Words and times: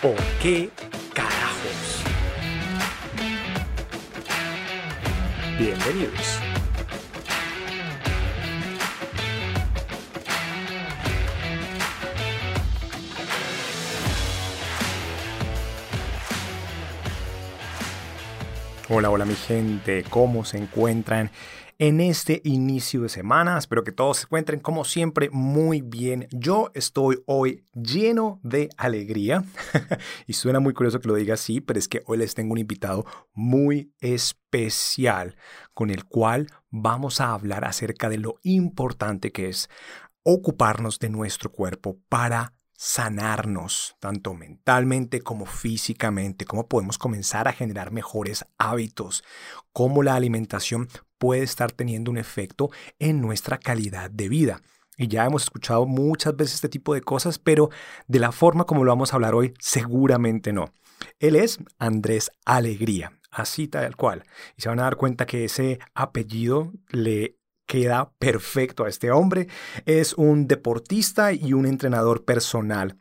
¿Por 0.00 0.14
qué 0.40 0.70
carajos? 1.12 2.04
Bienvenidos. 5.58 6.38
Hola, 18.88 19.10
hola 19.10 19.24
mi 19.24 19.34
gente, 19.34 20.04
¿cómo 20.08 20.44
se 20.44 20.58
encuentran? 20.58 21.32
En 21.78 22.00
este 22.00 22.40
inicio 22.44 23.02
de 23.02 23.08
semana. 23.08 23.56
Espero 23.56 23.84
que 23.84 23.92
todos 23.92 24.18
se 24.18 24.24
encuentren 24.24 24.60
como 24.60 24.84
siempre 24.84 25.30
muy 25.30 25.80
bien. 25.80 26.26
Yo 26.32 26.70
estoy 26.74 27.22
hoy 27.26 27.64
lleno 27.72 28.40
de 28.42 28.68
alegría 28.76 29.44
y 30.26 30.32
suena 30.32 30.60
muy 30.60 30.74
curioso 30.74 31.00
que 31.00 31.08
lo 31.08 31.14
diga 31.14 31.34
así, 31.34 31.60
pero 31.60 31.78
es 31.78 31.88
que 31.88 32.02
hoy 32.06 32.18
les 32.18 32.34
tengo 32.34 32.52
un 32.52 32.58
invitado 32.58 33.06
muy 33.32 33.92
especial 34.00 35.36
con 35.72 35.90
el 35.90 36.04
cual 36.04 36.48
vamos 36.70 37.20
a 37.20 37.32
hablar 37.32 37.64
acerca 37.64 38.08
de 38.08 38.18
lo 38.18 38.40
importante 38.42 39.30
que 39.30 39.48
es 39.48 39.70
ocuparnos 40.24 40.98
de 40.98 41.10
nuestro 41.10 41.52
cuerpo 41.52 41.98
para 42.08 42.54
sanarnos, 42.72 43.96
tanto 43.98 44.34
mentalmente 44.34 45.20
como 45.20 45.46
físicamente, 45.46 46.44
cómo 46.44 46.68
podemos 46.68 46.96
comenzar 46.96 47.48
a 47.48 47.52
generar 47.52 47.90
mejores 47.90 48.44
hábitos, 48.56 49.24
cómo 49.72 50.04
la 50.04 50.14
alimentación 50.14 50.88
puede 51.18 51.42
estar 51.42 51.72
teniendo 51.72 52.10
un 52.10 52.18
efecto 52.18 52.70
en 52.98 53.20
nuestra 53.20 53.58
calidad 53.58 54.10
de 54.10 54.28
vida. 54.28 54.62
Y 54.96 55.06
ya 55.06 55.24
hemos 55.24 55.44
escuchado 55.44 55.86
muchas 55.86 56.36
veces 56.36 56.56
este 56.56 56.68
tipo 56.68 56.92
de 56.92 57.02
cosas, 57.02 57.38
pero 57.38 57.70
de 58.08 58.18
la 58.18 58.32
forma 58.32 58.64
como 58.64 58.82
lo 58.82 58.90
vamos 58.90 59.12
a 59.12 59.16
hablar 59.16 59.34
hoy, 59.34 59.54
seguramente 59.60 60.52
no. 60.52 60.72
Él 61.20 61.36
es 61.36 61.58
Andrés 61.78 62.32
Alegría, 62.44 63.12
así 63.30 63.68
tal 63.68 63.94
cual. 63.94 64.24
Y 64.56 64.62
se 64.62 64.68
van 64.68 64.80
a 64.80 64.84
dar 64.84 64.96
cuenta 64.96 65.26
que 65.26 65.44
ese 65.44 65.78
apellido 65.94 66.72
le 66.88 67.36
queda 67.66 68.12
perfecto 68.18 68.84
a 68.84 68.88
este 68.88 69.12
hombre. 69.12 69.46
Es 69.86 70.14
un 70.14 70.48
deportista 70.48 71.32
y 71.32 71.52
un 71.52 71.66
entrenador 71.66 72.24
personal. 72.24 72.98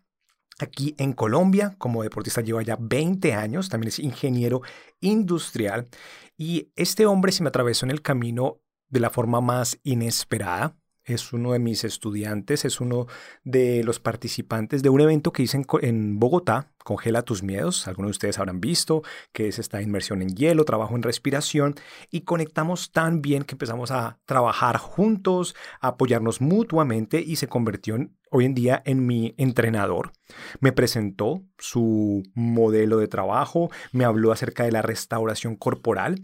Aquí 0.60 0.95
en 0.98 1.14
Colombia, 1.14 1.76
como 1.78 2.04
deportista 2.04 2.42
lleva 2.42 2.62
ya 2.62 2.78
20 2.80 3.34
años, 3.34 3.70
también 3.70 3.90
es 3.90 4.00
ingeniero 4.00 4.62
industrial 5.00 5.88
y 6.38 6.72
este 6.76 7.06
hombre 7.06 7.32
se 7.32 7.44
me 7.44 7.50
atravesó 7.50 7.86
en 7.86 7.92
el 7.92 8.02
camino 8.02 8.62
de 8.90 9.00
la 9.00 9.10
forma 9.10 9.42
más 9.42 9.80
inesperada 9.84 10.78
es 11.08 11.32
uno 11.34 11.54
de 11.54 11.60
mis 11.60 11.84
estudiantes, 11.86 12.66
es 12.66 12.82
uno 12.82 13.08
de 13.44 13.84
los 13.84 14.00
participantes 14.00 14.84
de 14.84 14.90
un 14.90 15.02
evento 15.02 15.32
que 15.32 15.44
hice 15.44 15.60
en, 15.82 16.20
Bogotá, 16.20 16.72
Congela 16.84 17.24
tus 17.24 17.44
miedos, 17.44 17.88
algunos 17.88 18.10
de 18.10 18.12
ustedes 18.12 18.40
habrán 18.40 18.62
visto, 18.62 19.04
que 19.34 19.48
es 19.48 19.58
esta 19.58 19.82
inmersión 19.82 20.22
en 20.22 20.36
hielo, 20.36 20.66
trabajo 20.66 20.96
en 20.96 21.04
respiración, 21.04 21.76
y 22.12 22.22
conectamos 22.22 22.92
tan 22.92 23.22
bien 23.22 23.44
que 23.44 23.56
empezamos 23.56 23.92
a 23.92 24.20
trabajar 24.26 24.78
juntos, 24.78 25.56
a 25.80 25.90
apoyarnos 25.90 26.42
mutuamente 26.42 27.22
y 27.26 27.38
se 27.38 27.48
convirtió 27.48 27.98
hoy 28.32 28.46
en 28.46 28.54
día 28.54 28.82
en 28.86 29.06
mi 29.06 29.34
entrenador. 29.38 30.12
Me 30.60 30.74
presentó 30.74 31.44
su 31.58 32.24
modelo 32.36 32.98
de 32.98 33.08
trabajo, 33.08 33.70
me 33.94 34.04
habló 34.04 34.34
acerca 34.34 34.64
de 34.64 34.72
la 34.72 34.82
restauración 34.82 35.56
corporal 35.56 36.24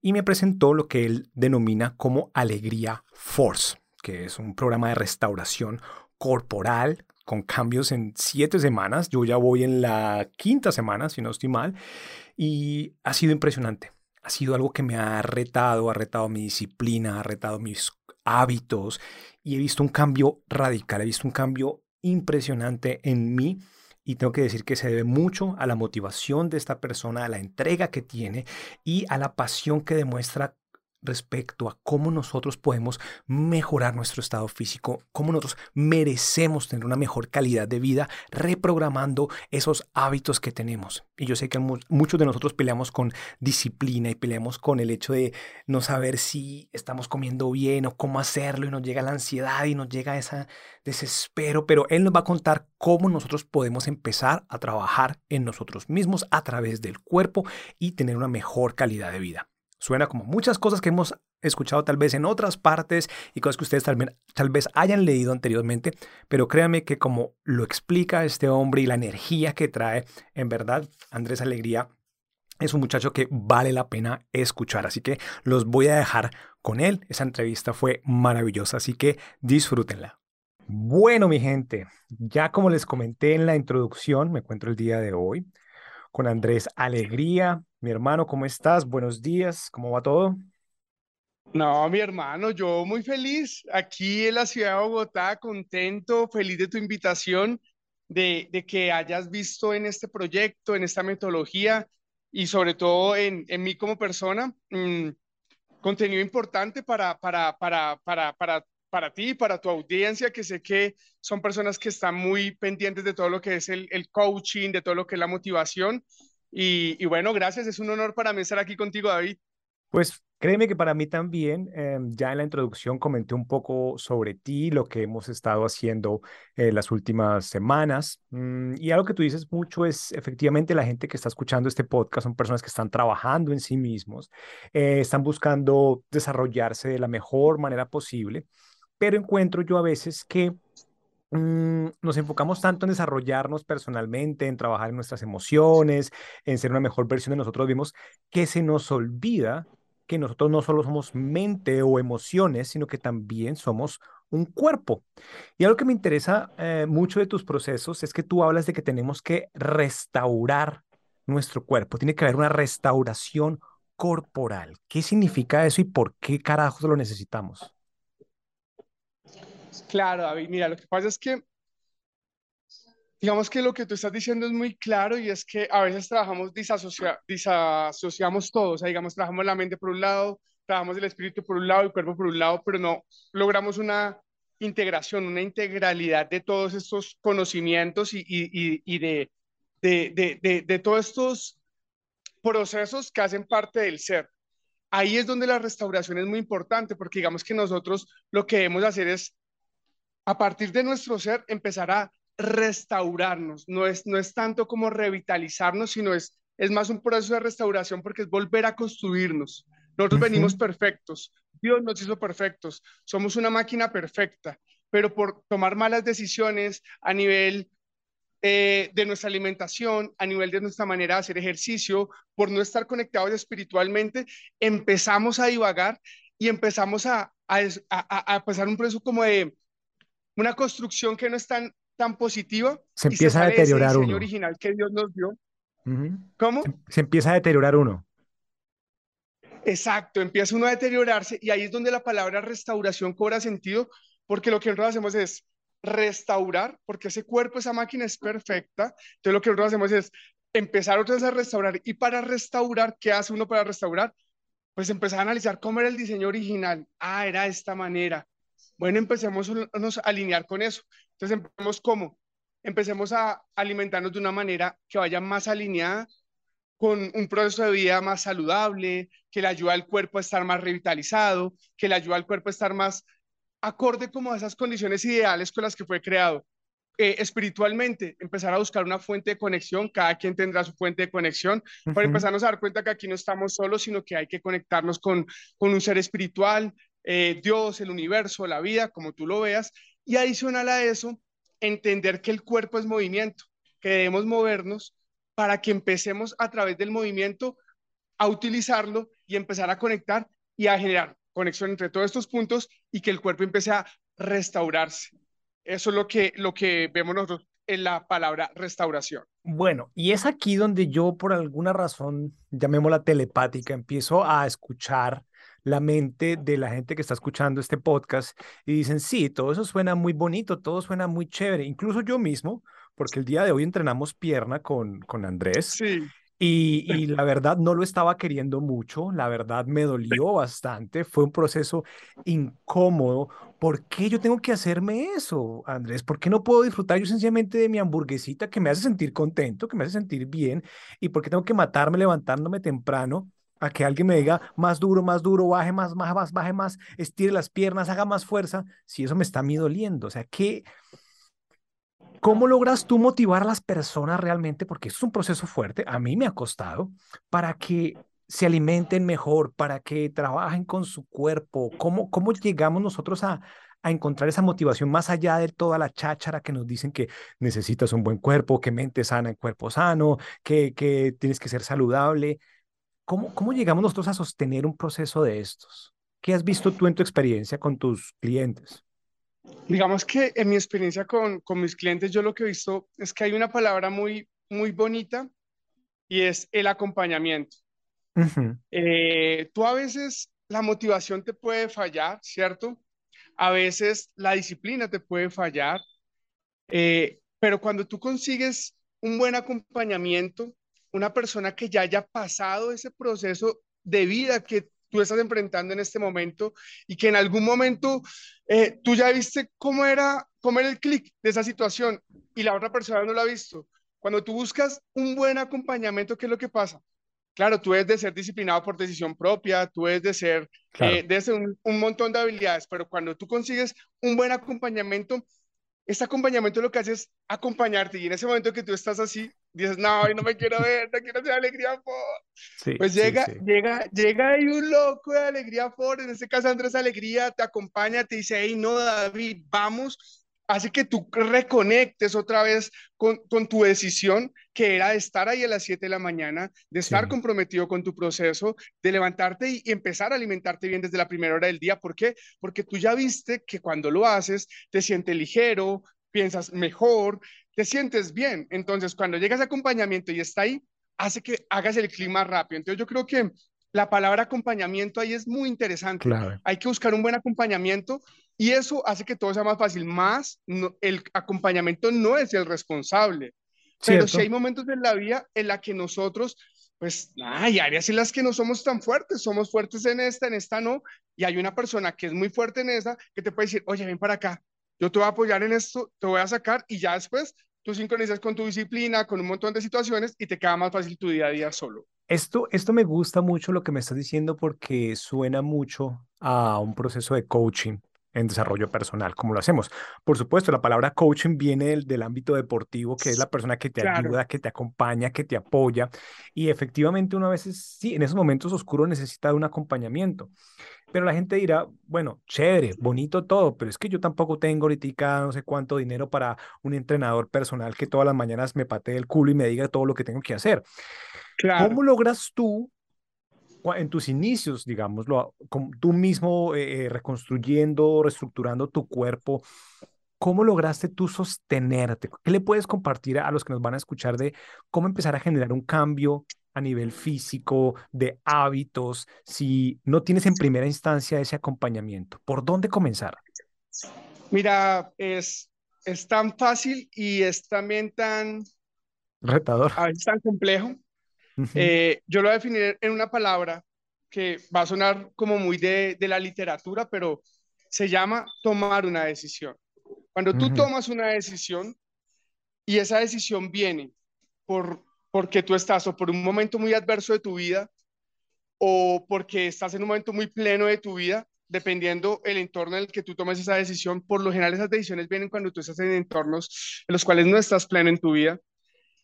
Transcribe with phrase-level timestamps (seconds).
[0.00, 4.94] y me presentó lo que él denomina como alegría force que es un programa de
[4.94, 5.80] restauración
[6.18, 9.08] corporal con cambios en siete semanas.
[9.10, 11.74] Yo ya voy en la quinta semana, si no estoy mal,
[12.36, 13.92] y ha sido impresionante.
[14.22, 17.92] Ha sido algo que me ha retado, ha retado mi disciplina, ha retado mis
[18.24, 19.00] hábitos
[19.42, 23.58] y he visto un cambio radical, he visto un cambio impresionante en mí
[24.04, 27.28] y tengo que decir que se debe mucho a la motivación de esta persona, a
[27.28, 28.46] la entrega que tiene
[28.84, 30.56] y a la pasión que demuestra
[31.08, 37.28] respecto a cómo nosotros podemos mejorar nuestro estado físico, cómo nosotros merecemos tener una mejor
[37.28, 41.04] calidad de vida reprogramando esos hábitos que tenemos.
[41.16, 45.12] Y yo sé que muchos de nosotros peleamos con disciplina y peleamos con el hecho
[45.12, 45.32] de
[45.66, 49.74] no saber si estamos comiendo bien o cómo hacerlo y nos llega la ansiedad y
[49.74, 50.46] nos llega ese
[50.84, 55.88] desespero, pero él nos va a contar cómo nosotros podemos empezar a trabajar en nosotros
[55.88, 57.44] mismos a través del cuerpo
[57.78, 59.48] y tener una mejor calidad de vida.
[59.78, 63.64] Suena como muchas cosas que hemos escuchado tal vez en otras partes y cosas que
[63.64, 65.92] ustedes tal, vez hayan leído anteriormente,
[66.28, 70.88] pero créanme que como lo explica este hombre y la energía que trae, en verdad,
[71.10, 71.88] Andrés Alegría
[72.58, 74.84] es un muchacho que vale la pena escuchar.
[74.84, 76.30] Así que los voy a dejar
[76.60, 77.06] con él.
[77.08, 80.18] Esa entrevista fue maravillosa, así que disfrútenla.
[80.66, 85.12] Bueno, mi gente, ya como les comenté en la introducción, me encuentro el día de
[85.14, 85.46] hoy
[86.18, 87.62] con Andrés Alegría.
[87.78, 88.84] Mi hermano, ¿cómo estás?
[88.84, 90.36] Buenos días, ¿cómo va todo?
[91.54, 96.66] No, mi hermano, yo muy feliz aquí en la ciudad de Bogotá, contento, feliz de
[96.66, 97.60] tu invitación,
[98.08, 101.86] de, que hayas visto en este proyecto, en esta metodología
[102.32, 105.10] y sobre todo en, mí como persona, mm,
[105.80, 110.96] contenido importante para, para, para, para, para para ti, para tu audiencia, que sé que
[111.20, 114.94] son personas que están muy pendientes de todo lo que es el, coaching, de todo
[114.94, 116.04] lo que es la motivación.
[116.50, 119.36] Y, bueno, gracias, es un honor para mí estar aquí contigo, David.
[119.90, 124.34] Pues créeme que para mí también, em, ya en la introducción comenté un poco sobre
[124.34, 126.20] ti, lo que hemos estado haciendo
[126.56, 128.22] eh, las últimas semanas.
[128.30, 131.84] Mm, y algo que tú dices mucho es, efectivamente, la gente que está escuchando este
[131.84, 134.30] podcast son personas que están trabajando en sí mismos,
[134.72, 138.46] eh, están buscando desarrollarse de la mejor manera posible
[138.98, 140.52] pero encuentro yo a veces que
[141.30, 146.10] mm, nos enfocamos tanto en desarrollarnos personalmente, en trabajar en nuestras emociones,
[146.44, 147.94] en ser una mejor versión de nosotros mismos,
[148.30, 149.66] que se nos olvida
[150.06, 154.00] que nosotros no solo somos mente o emociones, sino que también somos
[154.30, 155.04] un cuerpo.
[155.56, 158.72] Y algo que me interesa eh, mucho de tus procesos es que tú hablas de
[158.72, 160.82] que tenemos que restaurar
[161.26, 163.60] nuestro cuerpo, tiene que haber una restauración
[163.96, 164.78] corporal.
[164.88, 167.74] ¿Qué significa eso y por qué carajos lo necesitamos?
[169.88, 171.42] Claro, David, mira, lo que pasa es que,
[173.20, 176.08] digamos que lo que tú estás diciendo es muy claro y es que a veces
[176.08, 181.42] trabajamos, disasociamos todo, o sea, digamos, trabajamos la mente por un lado, trabajamos el espíritu
[181.42, 184.18] por un lado, el cuerpo por un lado, pero no logramos una
[184.60, 189.30] integración, una integralidad de todos estos conocimientos y, y, y de,
[189.80, 191.60] de, de, de todos estos
[192.42, 194.28] procesos que hacen parte del ser.
[194.90, 198.84] Ahí es donde la restauración es muy importante, porque digamos que nosotros lo que debemos
[198.84, 199.34] hacer es,
[200.28, 203.66] a partir de nuestro ser, empezar a restaurarnos.
[203.66, 208.02] No es, no es tanto como revitalizarnos, sino es, es más un proceso de restauración
[208.02, 209.66] porque es volver a construirnos.
[209.96, 211.32] Nosotros venimos perfectos.
[211.62, 212.82] Dios nos hizo perfectos.
[213.06, 214.60] Somos una máquina perfecta,
[214.90, 217.70] pero por tomar malas decisiones a nivel
[218.42, 222.86] eh, de nuestra alimentación, a nivel de nuestra manera de hacer ejercicio, por no estar
[222.86, 224.26] conectados espiritualmente,
[224.60, 225.98] empezamos a divagar
[226.36, 229.54] y empezamos a, a, pasar un proceso como de
[230.38, 232.78] una construcción que no es tan, tan positiva.
[232.94, 234.14] Se empieza a deteriorar uno.
[234.14, 235.36] original que Dios nos dio.
[236.36, 236.62] ¿Cómo?
[236.88, 238.06] se empieza a deteriorar uno.
[239.64, 243.88] Exacto, empieza uno a deteriorarse y ahí es donde la palabra restauración cobra sentido,
[244.26, 245.44] porque lo que nosotros hacemos es
[245.82, 248.94] restaurar, porque ese cuerpo, esa máquina es perfecta.
[249.16, 250.12] Entonces lo que nosotros hacemos es
[250.52, 251.80] empezar otra vez a restaurar.
[251.84, 254.14] Y para restaurar, ¿qué hace uno para restaurar?
[254.74, 256.86] Pues empezar a analizar cómo era el diseño original.
[257.00, 258.26] Ah, era de esta manera.
[258.78, 259.50] Bueno, empecemos
[259.98, 260.82] a alinear con eso.
[261.12, 262.18] Entonces empecemos cómo?
[262.62, 266.08] Empecemos a alimentarnos de una manera que vaya más alineada
[266.76, 270.60] con un proceso de vida más saludable, que le ayuda al cuerpo a estar más
[270.60, 273.04] revitalizado, que le ayuda al cuerpo a estar más
[273.60, 276.46] acorde como a esas condiciones ideales con las que fue creado.
[277.00, 281.10] Eh, espiritualmente, empezar a buscar una fuente de conexión, cada quien tendrá su fuente de
[281.10, 281.62] conexión,
[281.94, 284.98] para empezarnos a dar cuenta que aquí no estamos solos, sino que hay que conectarnos
[284.98, 285.24] con,
[285.56, 286.74] con un ser espiritual,
[287.04, 289.72] eh, Dios, el universo, la vida, como tú lo veas,
[290.04, 291.20] y adicional a eso,
[291.60, 293.44] entender que el cuerpo es movimiento,
[293.80, 294.94] que debemos movernos
[295.34, 297.56] para que empecemos a través del movimiento
[298.18, 303.00] a utilizarlo y empezar a conectar y a generar conexión entre todos estos puntos y
[303.00, 303.86] que el cuerpo empiece a
[304.16, 305.16] restaurarse.
[305.62, 309.22] Eso es lo que, lo que vemos nosotros en la palabra restauración.
[309.44, 315.22] Bueno, y es aquí donde yo por alguna razón, llamémosla telepática, empiezo a escuchar
[315.68, 319.64] la mente de la gente que está escuchando este podcast y dicen, sí, todo eso
[319.64, 322.62] suena muy bonito, todo suena muy chévere, incluso yo mismo,
[322.94, 325.66] porque el día de hoy entrenamos pierna con, con Andrés.
[325.66, 326.02] Sí.
[326.40, 331.32] Y, la verdad no lo estaba queriendo mucho, la verdad me dolió bastante, fue un
[331.32, 331.82] proceso
[332.24, 333.28] incómodo.
[333.58, 336.04] ¿Por qué yo tengo que hacerme eso, Andrés?
[336.04, 339.66] ¿Por qué no puedo disfrutar yo sencillamente de mi hamburguesita que me hace sentir contento,
[339.66, 340.62] que me hace sentir bien?
[341.00, 343.28] ¿Y por qué tengo que matarme levantándome temprano
[343.60, 346.78] a que alguien me diga más duro, más duro, baje más, más, más, baje más,
[346.96, 350.08] estire las piernas, haga más fuerza, si eso me está a mí doliendo?
[350.08, 350.64] O sea, ¿qué,
[352.20, 354.66] ¿Cómo logras tú motivar a las personas realmente?
[354.66, 356.90] Porque es un proceso fuerte, a mí me ha costado,
[357.30, 357.96] para que
[358.26, 361.70] se alimenten mejor, para que trabajen con su cuerpo.
[361.78, 363.40] ¿Cómo, cómo llegamos nosotros a,
[363.82, 367.08] a encontrar esa motivación más allá de toda la cháchara que nos dicen que
[367.38, 371.62] necesitas un buen cuerpo, que mente sana en cuerpo sano, que, que tienes que ser
[371.62, 372.40] saludable?
[373.08, 375.94] ¿Cómo, ¿Cómo llegamos nosotros a sostener un proceso de estos?
[376.20, 378.84] ¿Qué has visto tú en tu experiencia con tus clientes?
[379.66, 383.14] Digamos que en mi experiencia con, con mis clientes, yo lo que he visto es
[383.14, 385.26] que hay una palabra muy, muy bonita
[386.06, 387.56] y es el acompañamiento.
[388.70, 392.78] Eh, tú a veces la motivación te puede fallar, ¿cierto?
[393.38, 395.80] A veces la disciplina te puede fallar,
[396.68, 400.52] eh, pero cuando tú consigues un buen acompañamiento,
[400.92, 405.80] una persona que ya haya pasado ese proceso de vida que tú estás enfrentando en
[405.80, 406.54] este momento
[406.86, 408.02] y que en algún momento
[408.46, 412.00] eh, tú ya viste cómo era, cómo era el clic de esa situación
[412.34, 413.66] y la otra persona no lo ha visto.
[413.98, 416.80] Cuando tú buscas un buen acompañamiento, ¿qué es lo que pasa?
[417.34, 421.32] Claro, tú debes de ser disciplinado por decisión propia, tú debes de ser, eh, de
[421.32, 425.24] un, un montón de habilidades, pero cuando tú consigues un buen acompañamiento,
[425.86, 429.30] este acompañamiento lo que hace es acompañarte y en ese momento que tú estás así,
[429.52, 432.76] dices, no, no me quiero ver, no quiero hacer alegría por.
[432.78, 437.30] pues llega, llega, llega ahí un loco de alegría por, en este caso Andrés Alegría,
[437.30, 439.98] te acompaña, te dice, hey, no, David, vamos,
[440.48, 445.44] hace que tú reconectes otra vez con, con, tu decisión, que era de estar ahí
[445.44, 449.70] a las 7 de la mañana, de estar comprometido con tu proceso, de levantarte y,
[449.70, 451.78] empezar a alimentarte bien desde la primera hora del día.
[451.78, 452.14] ¿Por qué?
[452.40, 457.20] Porque tú ya viste que cuando lo haces, te sientes ligero, piensas mejor,
[457.58, 458.46] te sientes bien.
[458.50, 460.62] Entonces, cuando llegas a acompañamiento y está ahí,
[460.96, 462.58] hace que hagas el clima rápido.
[462.58, 463.32] Entonces, yo creo que
[463.72, 466.08] la palabra acompañamiento ahí es muy interesante.
[466.44, 468.00] Hay que buscar un buen acompañamiento
[468.36, 469.84] y eso hace que todo sea más fácil.
[469.84, 473.34] Más, el acompañamiento no es el responsable.
[473.84, 476.36] Pero si hay momentos en la vida en la que nosotros,
[476.78, 480.34] pues, hay áreas en las que no somos tan fuertes, somos fuertes en esta, en
[480.34, 480.80] esta no,
[481.16, 483.84] y hay una persona que es muy fuerte en esa que te puede decir, oye,
[483.84, 484.40] ven para acá,
[484.78, 487.34] yo te voy a apoyar en esto, te voy a sacar y ya después
[487.68, 490.96] tú sincronizas con tu disciplina, con un montón de situaciones y te queda más fácil
[490.98, 491.86] tu día a día solo.
[492.06, 496.74] Esto, esto me gusta mucho lo que me estás diciendo porque suena mucho a un
[496.74, 497.78] proceso de coaching
[498.14, 499.70] en desarrollo personal, como lo hacemos.
[500.04, 503.68] Por supuesto, la palabra coaching viene del, del ámbito deportivo, que es la persona que
[503.68, 505.90] te Claro, ayuda, que te acompaña, que te apoya.
[506.34, 510.30] Y efectivamente, uno a veces, sí, en esos momentos oscuros necesita de un acompañamiento.
[510.90, 515.20] Pero la gente dirá, bueno, chévere, bonito todo, pero es que yo tampoco tengo ahorita
[515.20, 519.06] no sé cuánto dinero para un entrenador personal que todas las mañanas me patee el
[519.06, 520.62] culo y me diga todo lo que tengo que hacer.
[521.36, 521.68] claro.
[521.68, 522.70] ¿Cómo logras tú
[523.76, 525.34] en tus inicios, digámoslo,
[525.80, 529.42] tú mismo eh, eh, reconstruyendo, reestructurando tu cuerpo,
[530.18, 532.08] cómo lograste tú sostenerte?
[532.24, 534.34] ¿Qué le puedes compartir a los que nos van a escuchar de
[534.70, 536.24] cómo empezar a generar un cambio
[536.58, 542.20] a nivel físico, de hábitos, si no tienes en primera instancia ese acompañamiento?
[542.24, 543.16] ¿Por dónde comenzar?
[544.30, 545.50] Mira, es,
[545.84, 548.44] es tan fácil y es también tan,
[549.20, 549.72] Retador.
[549.76, 550.74] a veces tan complejo.
[551.54, 553.64] Eh, yo lo voy a definir en una palabra
[554.10, 557.22] que va a sonar como muy de, de la literatura, pero
[557.70, 559.56] se llama tomar una decisión.
[560.12, 561.76] Cuando tú tomas una decisión
[562.66, 563.92] y esa decisión viene
[564.46, 567.70] por, porque tú estás o por un momento muy adverso de tu vida
[568.58, 572.82] o porque estás en un momento muy pleno de tu vida, dependiendo el entorno en
[572.82, 575.78] el que tú tomes esa decisión, por lo general esas decisiones vienen cuando tú estás
[575.78, 578.38] en entornos en los cuales no estás pleno en tu vida.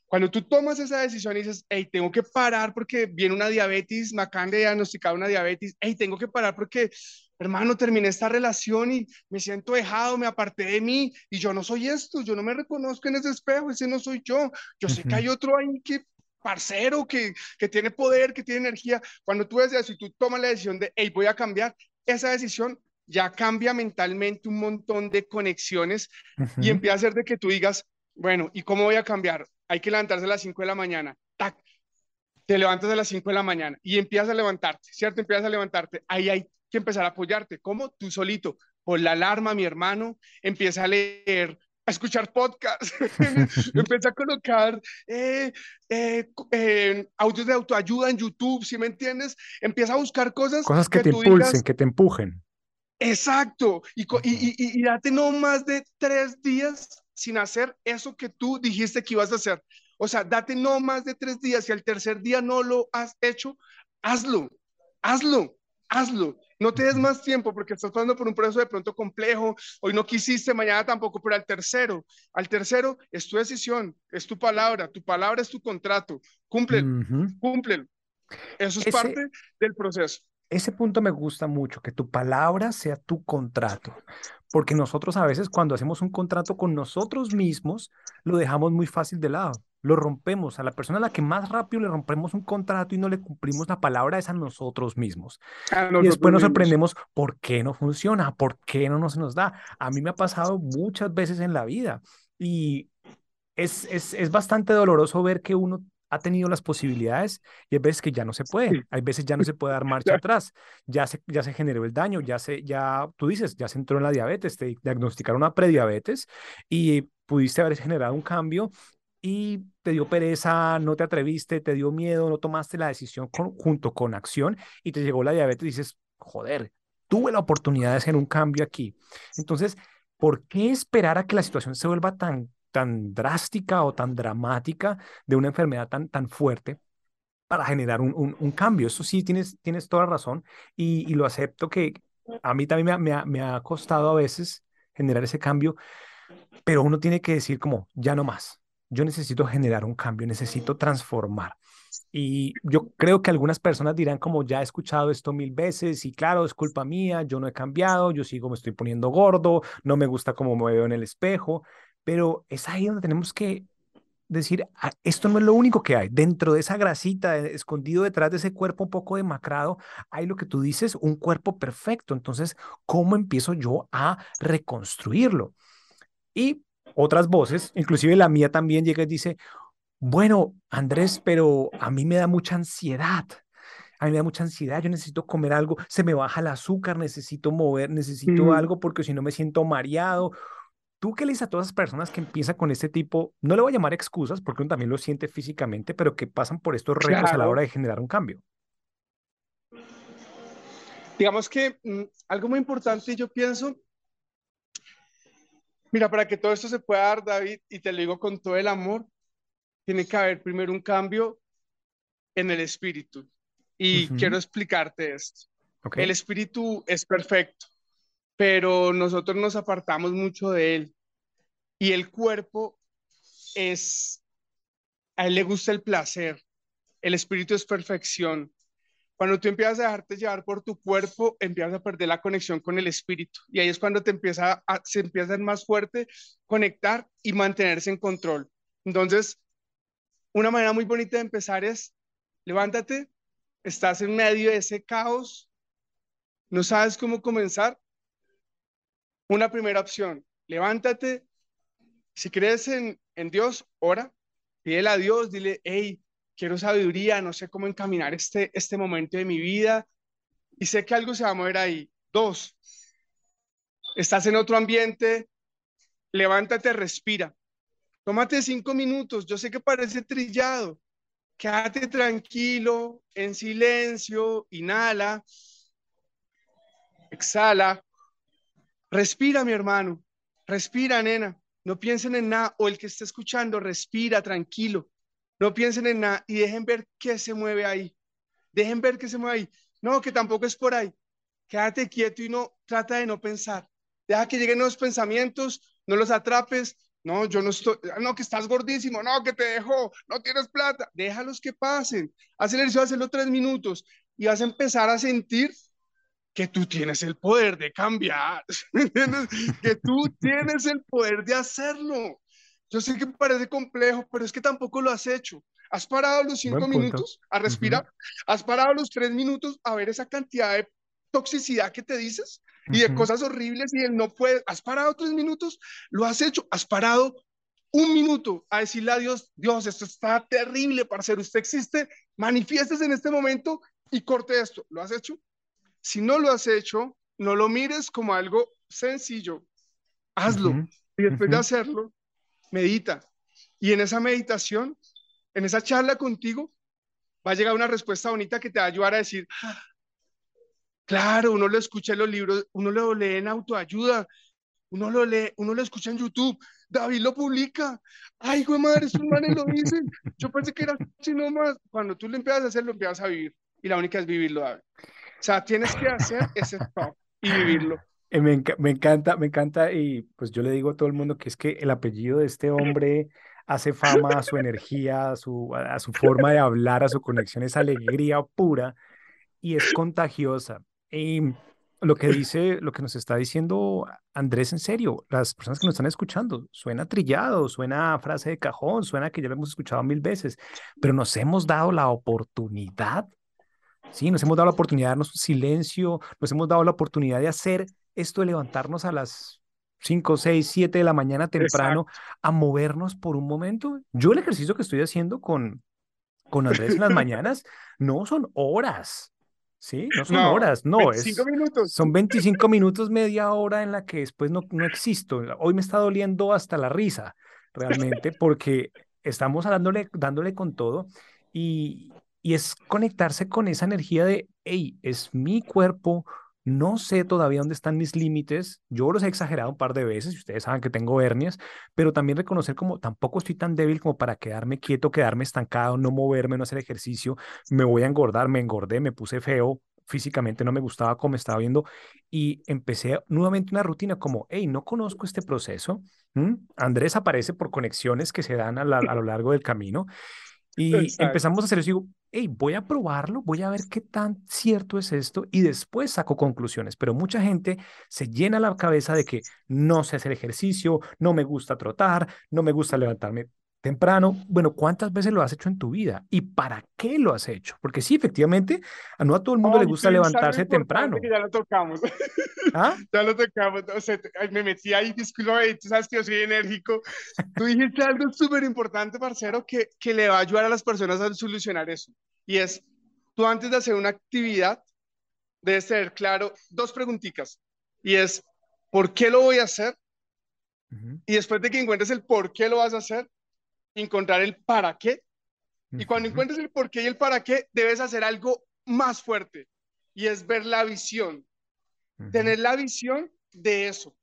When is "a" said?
21.27-21.35, 26.93-26.97, 28.97-29.03, 30.25-30.29, 32.91-32.97, 34.29-34.35, 35.47-35.49, 37.05-37.09, 40.83-40.89, 41.87-41.91, 44.09-44.13, 49.93-49.99, 59.31-59.37, 85.17-85.27, 90.59-90.63, 90.97-91.01, 94.31-94.33, 95.71-95.91, 99.79-99.91, 131.19-131.27, 142.43-142.55, 144.11-144.15, 173.93-174.19, 181.81-181.91, 183.99-184.07, 191.47-191.51, 193.73-193.75, 197.33-197.39, 225.15-225.29, 229.79-229.85, 231.75-231.83, 234.67-234.81, 254.89-254.97, 261.31-261.35, 304.41-304.45, 304.89-304.99, 317.31-317.39, 319.63-319.77, 328.51-328.59, 328.91-328.99, 347.33-347.35, 348.67-348.69, 348.95-348.99, 362.45-362.49, 363.01-363.07, 370.71-370.77, 374.11-374.23, 375.11-375.17, 375.55-375.79, 376.85-376.89, 398.85-398.93, 402.23-402.31, 437.83-437.87, 448.57-448.65, 451.43-451.47, 452.55-452.67, 453.43-453.51, 468.99-469.07, 469.15-469.23, 480.19-480.21, 480.45-480.51, 481.01-481.15, 489.39-489.45, 492.75-492.79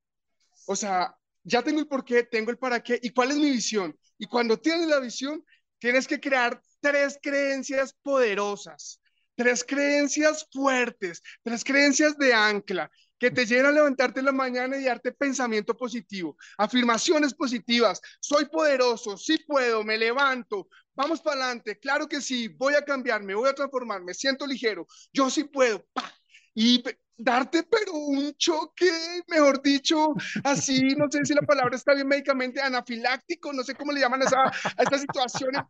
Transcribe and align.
O 0.66 0.76
sea, 0.76 1.16
ya 1.44 1.64
tengo 1.64 1.80
el 1.80 1.88
por 1.88 2.04
qué, 2.04 2.24
tengo 2.24 2.52
el 2.52 2.58
para 2.58 2.82
qué 2.84 3.00
y 3.02 3.12
cuál 3.12 3.32
es 3.32 3.38
mi 3.38 3.52
visión. 3.52 3.98
Y 4.18 4.26
cuando 4.26 4.60
tienes 4.60 4.88
la 4.88 5.00
visión, 5.00 5.44
tienes 5.80 6.08
que 6.08 6.20
crear 6.20 6.62
tres 6.82 7.18
creencias 7.22 7.94
poderosas, 8.02 9.02
tres 9.36 9.64
creencias 9.64 10.48
fuertes, 10.52 11.22
tres 11.42 11.64
creencias 11.64 12.18
de 12.18 12.34
ancla 12.34 12.92
que 13.22 13.30
te 13.30 13.46
lleven 13.46 13.68
a 13.68 13.72
levantarte 13.72 14.20
en 14.20 14.26
la 14.26 14.32
mañana 14.32 14.78
y 14.78 14.84
darte 14.86 15.12
pensamiento 15.12 15.78
positivo, 15.78 16.36
afirmaciones 16.58 17.36
positivas. 17.36 18.02
Soy 18.20 18.46
poderoso, 18.46 19.16
sí 19.16 19.38
puedo, 19.48 19.84
me 19.84 19.96
levanto, 19.96 20.68
vamos 20.96 21.22
para 21.22 21.44
adelante, 21.46 21.78
claro 21.78 22.08
que 22.08 22.20
sí, 22.20 22.48
voy 22.48 22.74
a 22.74 22.82
cambiar, 22.82 23.22
me 23.22 23.36
voy 23.36 23.48
a 23.48 23.54
transformar, 23.54 24.02
me 24.02 24.16
siento 24.16 24.48
ligero, 24.48 24.88
yo 25.14 25.30
sí 25.30 25.44
puedo. 25.44 25.86
Y 26.56 26.84
darte, 27.16 27.62
pero 27.62 27.94
un 27.94 28.34
choque, 28.34 28.90
mejor 29.28 29.62
dicho, 29.62 30.16
así, 30.44 30.82
no 30.96 31.06
sé 31.12 31.24
si 31.24 31.36
la 31.36 31.44
palabra 31.44 31.76
está 31.76 31.94
bien 31.94 32.08
médicamente, 32.08 32.60
anafiláctico, 32.60 33.54
no 33.54 33.62
sé 33.62 33.76
cómo 33.76 33.92
le 33.92 34.00
llaman 34.00 34.24
a, 34.24 34.26
esa, 34.26 34.42
a 34.46 34.82
estas 34.82 35.02
situaciones, 35.02 35.62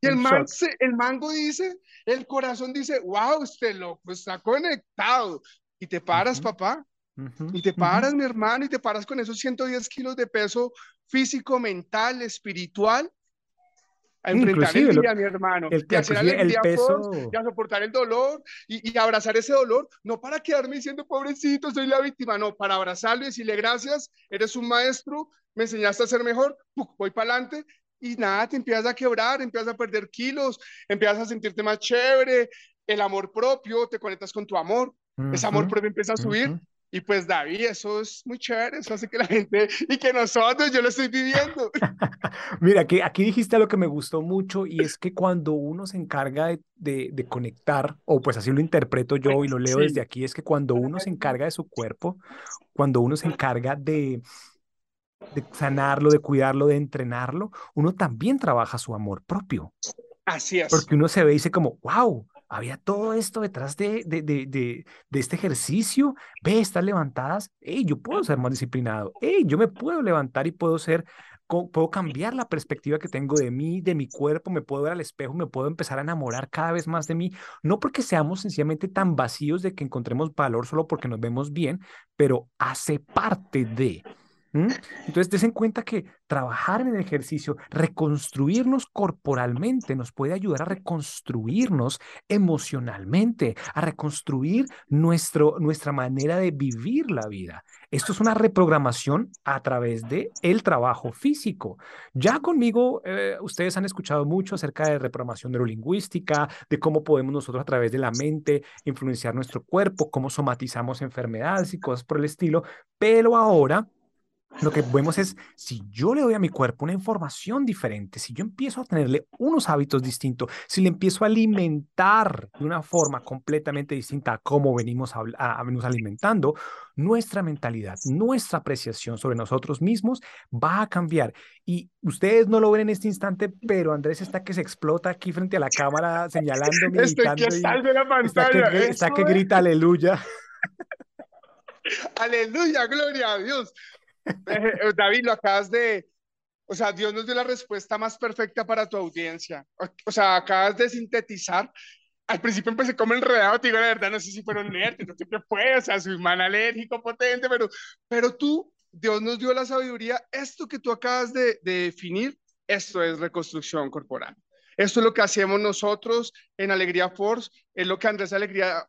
y 0.00 0.06
el, 0.06 0.14
man 0.14 0.44
el 0.78 0.94
mango 0.94 1.32
dice, 1.32 1.76
el 2.06 2.24
corazón 2.24 2.72
dice, 2.72 3.00
wow, 3.00 3.42
este 3.42 3.74
loco 3.74 4.12
está 4.12 4.38
conectado, 4.38 5.42
y 5.78 5.86
te 5.86 6.00
paras, 6.00 6.40
papá, 6.40 6.84
y 7.52 7.62
te 7.62 7.72
paras, 7.72 8.14
mi 8.14 8.24
hermano, 8.24 8.64
y 8.64 8.68
te 8.68 8.78
paras 8.78 9.04
con 9.04 9.18
esos 9.18 9.38
110 9.38 9.88
kilos 9.88 10.16
de 10.16 10.26
peso 10.26 10.72
físico, 11.06 11.58
mental, 11.58 12.22
espiritual, 12.22 13.10
a 14.22 14.32
enfrentar 14.32 14.76
el 14.76 15.00
día, 15.00 15.14
mi 15.14 15.22
hermano, 15.22 15.68
el, 15.70 15.86
y 15.88 15.94
hacer 15.94 16.16
el 16.18 16.54
peso... 16.60 17.10
y 17.32 17.36
a 17.36 17.42
soportar 17.42 17.82
el 17.82 17.92
dolor 17.92 18.42
y, 18.66 18.90
y, 18.90 18.98
abrazar 18.98 19.36
ese 19.36 19.52
dolor, 19.52 19.88
no 20.02 20.20
para 20.20 20.40
quedarme 20.40 20.76
diciendo, 20.76 21.06
pobrecito, 21.06 21.70
soy 21.70 21.86
la 21.86 22.00
víctima, 22.00 22.36
no, 22.36 22.54
para 22.54 22.74
abrazarlo 22.74 23.22
y 23.22 23.26
decirle 23.26 23.56
gracias, 23.56 24.10
eres 24.28 24.56
un 24.56 24.68
maestro, 24.68 25.30
me 25.54 25.64
enseñaste 25.64 26.02
a 26.02 26.06
ser 26.06 26.24
mejor, 26.24 26.56
voy 26.98 27.10
para 27.10 27.32
adelante 27.32 27.64
y 28.00 28.16
nada, 28.16 28.48
te 28.48 28.56
empiezas 28.56 28.86
a 28.86 28.94
quebrar, 28.94 29.40
empiezas 29.40 29.68
a 29.68 29.76
perder 29.76 30.08
kilos, 30.10 30.58
empiezas 30.88 31.18
a 31.18 31.26
sentirte 31.26 31.62
más 31.62 31.78
chévere, 31.78 32.48
el 32.86 33.00
amor 33.00 33.32
propio, 33.32 33.88
te 33.88 33.98
conectas 33.98 34.32
con 34.32 34.46
tu 34.46 34.56
amor, 34.56 34.94
ese 35.32 35.46
amor 35.46 35.68
propio 35.68 35.88
empieza 35.88 36.14
a 36.14 36.16
subir. 36.16 36.60
Y 36.90 37.02
pues 37.02 37.26
David, 37.26 37.66
eso 37.66 38.00
es 38.00 38.22
muy 38.24 38.38
chévere, 38.38 38.78
eso 38.78 38.94
hace 38.94 39.08
que 39.08 39.18
la 39.18 39.26
gente 39.26 39.68
y 39.88 39.98
que 39.98 40.10
nosotros, 40.12 40.72
yo 40.72 40.80
lo 40.80 40.88
estoy 40.88 41.08
viviendo. 41.08 41.70
Mira, 42.60 42.80
aquí, 42.80 43.02
aquí 43.02 43.24
dijiste 43.24 43.56
algo 43.56 43.68
que 43.68 43.76
me 43.76 43.86
gustó 43.86 44.22
mucho 44.22 44.64
y 44.66 44.80
es 44.80 44.96
que 44.96 45.12
cuando 45.12 45.52
uno 45.52 45.86
se 45.86 45.98
encarga 45.98 46.56
de, 46.76 47.10
de, 47.12 47.24
conectar, 47.26 47.96
o 48.06 48.22
pues 48.22 48.38
así 48.38 48.50
lo 48.52 48.60
interpreto 48.60 49.16
yo 49.16 49.44
y 49.44 49.48
lo 49.48 49.58
leo 49.58 49.78
desde 49.78 50.00
aquí, 50.00 50.24
es 50.24 50.32
que 50.32 50.42
cuando 50.42 50.76
uno 50.76 50.98
se 50.98 51.10
encarga 51.10 51.44
de 51.44 51.50
su 51.50 51.68
cuerpo, 51.68 52.16
cuando 52.72 53.02
uno 53.02 53.16
se 53.16 53.26
encarga 53.26 53.76
de, 53.76 54.22
de 55.34 55.44
sanarlo, 55.52 56.10
de 56.10 56.20
cuidarlo, 56.20 56.68
de 56.68 56.76
entrenarlo, 56.76 57.50
uno 57.74 57.94
también 57.94 58.38
trabaja 58.38 58.78
su 58.78 58.94
amor 58.94 59.22
propio. 59.24 59.74
Así 60.24 60.60
es. 60.60 60.68
Porque 60.70 60.94
uno 60.94 61.08
se 61.08 61.22
ve 61.22 61.32
y 61.32 61.34
dice 61.34 61.50
como, 61.50 61.78
wow, 61.82 62.26
había 62.48 62.76
todo 62.78 63.12
esto 63.12 63.40
detrás 63.40 63.76
de, 63.76 64.02
de, 64.06 64.22
de, 64.22 64.46
de, 64.46 64.84
este 65.20 65.36
ejercicio. 65.36 66.14
Ve, 66.42 66.60
estas 66.60 66.84
levantadas. 66.84 67.50
Hey, 67.60 67.84
yo 67.86 67.98
puedo 67.98 68.24
ser 68.24 68.38
más 68.38 68.50
disciplinado. 68.52 69.12
Hey, 69.20 69.44
yo 69.46 69.58
me 69.58 69.68
puedo 69.68 70.02
levantar 70.02 70.46
y 70.46 70.52
puedo 70.52 70.78
ser, 70.78 71.04
puedo 71.46 71.90
cambiar 71.90 72.34
la 72.34 72.48
perspectiva 72.48 72.98
que 72.98 73.08
tengo 73.08 73.36
de 73.36 73.50
mí, 73.50 73.80
de 73.80 73.94
mi 73.94 74.08
cuerpo. 74.08 74.50
Me 74.50 74.62
puedo 74.62 74.82
ver 74.82 74.92
al 74.92 75.00
espejo, 75.00 75.34
me 75.34 75.46
puedo 75.46 75.68
empezar 75.68 75.98
a 75.98 76.02
enamorar 76.02 76.48
cada 76.50 76.72
vez 76.72 76.88
más 76.88 77.06
de 77.06 77.14
mí. 77.14 77.32
No 77.62 77.80
porque 77.80 78.02
seamos 78.02 78.40
sencillamente 78.40 78.88
tan 78.88 79.14
vacíos 79.16 79.62
de 79.62 79.74
que 79.74 79.84
encontremos 79.84 80.34
valor 80.34 80.66
solo 80.66 80.86
porque 80.86 81.08
nos 81.08 81.20
vemos 81.20 81.52
bien, 81.52 81.80
pero 82.16 82.48
hace 82.58 82.98
parte 82.98 83.64
de. 83.64 84.02
Entonces, 84.52 85.28
des 85.30 85.42
en 85.42 85.50
cuenta 85.50 85.82
que 85.82 86.06
trabajar 86.26 86.80
en 86.80 86.88
el 86.88 87.00
ejercicio, 87.00 87.56
reconstruirnos 87.70 88.86
corporalmente, 88.86 89.94
nos 89.94 90.12
puede 90.12 90.32
ayudar 90.32 90.62
a 90.62 90.66
reconstruirnos 90.66 92.00
emocionalmente, 92.28 93.56
a 93.74 93.80
reconstruir 93.80 94.66
nuestro, 94.88 95.58
nuestra 95.58 95.92
manera 95.92 96.38
de 96.38 96.50
vivir 96.50 97.10
la 97.10 97.26
vida. 97.28 97.64
Esto 97.90 98.12
es 98.12 98.20
una 98.20 98.34
reprogramación 98.34 99.30
a 99.44 99.62
través 99.62 100.02
de 100.08 100.30
el 100.42 100.62
trabajo 100.62 101.12
físico. 101.12 101.78
Ya 102.12 102.40
conmigo, 102.40 103.00
eh, 103.04 103.36
ustedes 103.40 103.76
han 103.76 103.84
escuchado 103.84 104.24
mucho 104.24 104.54
acerca 104.54 104.88
de 104.88 104.98
reprogramación 104.98 105.52
neurolingüística, 105.52 106.48
de 106.68 106.78
cómo 106.78 107.02
podemos 107.02 107.32
nosotros 107.32 107.62
a 107.62 107.64
través 107.64 107.92
de 107.92 107.98
la 107.98 108.10
mente 108.10 108.62
influenciar 108.84 109.34
nuestro 109.34 109.62
cuerpo, 109.62 110.10
cómo 110.10 110.28
somatizamos 110.30 111.00
enfermedades 111.00 111.72
y 111.74 111.80
cosas 111.80 112.04
por 112.04 112.18
el 112.18 112.24
estilo, 112.24 112.62
pero 112.98 113.36
ahora 113.36 113.86
lo 114.62 114.72
que 114.72 114.82
vemos 114.82 115.18
es, 115.18 115.36
si 115.54 115.82
yo 115.88 116.14
le 116.14 116.22
doy 116.22 116.34
a 116.34 116.38
mi 116.38 116.48
cuerpo 116.48 116.84
una 116.84 116.92
información 116.92 117.64
diferente, 117.64 118.18
si 118.18 118.32
yo 118.32 118.42
empiezo 118.42 118.80
a 118.80 118.84
tenerle 118.84 119.26
unos 119.38 119.68
hábitos 119.68 120.02
distintos, 120.02 120.50
si 120.66 120.80
le 120.80 120.88
empiezo 120.88 121.24
a 121.24 121.28
alimentar 121.28 122.48
de 122.58 122.64
una 122.64 122.82
forma 122.82 123.22
completamente 123.22 123.94
distinta 123.94 124.32
a 124.32 124.38
cómo 124.38 124.74
venimos, 124.74 125.14
a, 125.14 125.22
a, 125.38 125.62
venimos 125.62 125.84
alimentando, 125.84 126.54
nuestra 126.96 127.42
mentalidad, 127.42 127.96
nuestra 128.06 128.58
apreciación 128.58 129.18
sobre 129.18 129.36
nosotros 129.36 129.80
mismos 129.80 130.20
va 130.52 130.82
a 130.82 130.88
cambiar. 130.88 131.32
Y 131.64 131.90
ustedes 132.02 132.48
no 132.48 132.58
lo 132.58 132.70
ven 132.72 132.82
en 132.82 132.90
este 132.90 133.06
instante, 133.06 133.52
pero 133.66 133.92
Andrés 133.92 134.20
está 134.22 134.42
que 134.42 134.54
se 134.54 134.60
explota 134.60 135.10
aquí 135.10 135.30
frente 135.30 135.58
a 135.58 135.60
la 135.60 135.68
cámara 135.68 136.28
señalando, 136.30 136.68
Estoy 136.94 137.26
que 137.36 137.46
de 137.46 137.92
la 137.92 138.08
pantalla. 138.08 138.58
Está 138.58 138.70
que, 138.70 138.86
está 138.88 139.10
que 139.10 139.24
grita 139.24 139.58
aleluya. 139.58 140.20
Aleluya, 142.16 142.86
gloria 142.86 143.32
a 143.32 143.38
Dios. 143.38 143.72
Eh, 144.46 144.92
David, 144.96 145.24
lo 145.24 145.32
acabas 145.32 145.70
de, 145.70 146.08
o 146.66 146.74
sea, 146.74 146.92
Dios 146.92 147.14
nos 147.14 147.24
dio 147.26 147.34
la 147.34 147.44
respuesta 147.44 147.96
más 147.98 148.18
perfecta 148.18 148.66
para 148.66 148.88
tu 148.88 148.96
audiencia. 148.96 149.66
O 150.04 150.12
sea, 150.12 150.36
acabas 150.36 150.76
de 150.76 150.88
sintetizar. 150.88 151.70
Al 152.26 152.40
principio 152.40 152.70
empecé 152.70 152.94
como 152.94 153.14
enredado, 153.14 153.58
te 153.58 153.68
digo 153.68 153.80
la 153.80 153.86
verdad, 153.86 154.10
no 154.10 154.20
sé 154.20 154.30
si 154.30 154.42
fueron 154.42 154.70
nerds, 154.70 155.06
no 155.06 155.14
qué 155.16 155.38
fue, 155.48 155.76
o 155.76 155.80
sea, 155.80 155.98
soy 155.98 156.18
man 156.18 156.42
alérgico 156.42 157.02
potente, 157.02 157.48
pero, 157.48 157.70
pero 158.06 158.36
tú, 158.36 158.70
Dios 158.92 159.22
nos 159.22 159.38
dio 159.38 159.54
la 159.54 159.64
sabiduría. 159.64 160.22
Esto 160.30 160.68
que 160.68 160.78
tú 160.78 160.92
acabas 160.92 161.32
de, 161.32 161.58
de 161.62 161.72
definir, 161.84 162.38
esto 162.66 163.02
es 163.02 163.18
reconstrucción 163.18 163.90
corporal. 163.90 164.36
Esto 164.76 165.00
es 165.00 165.04
lo 165.04 165.14
que 165.14 165.22
hacemos 165.22 165.58
nosotros 165.58 166.34
en 166.58 166.70
Alegría 166.70 167.08
Force, 167.08 167.50
es 167.74 167.86
lo 167.86 167.98
que 167.98 168.08
Andrés 168.08 168.34
Alegría 168.34 168.86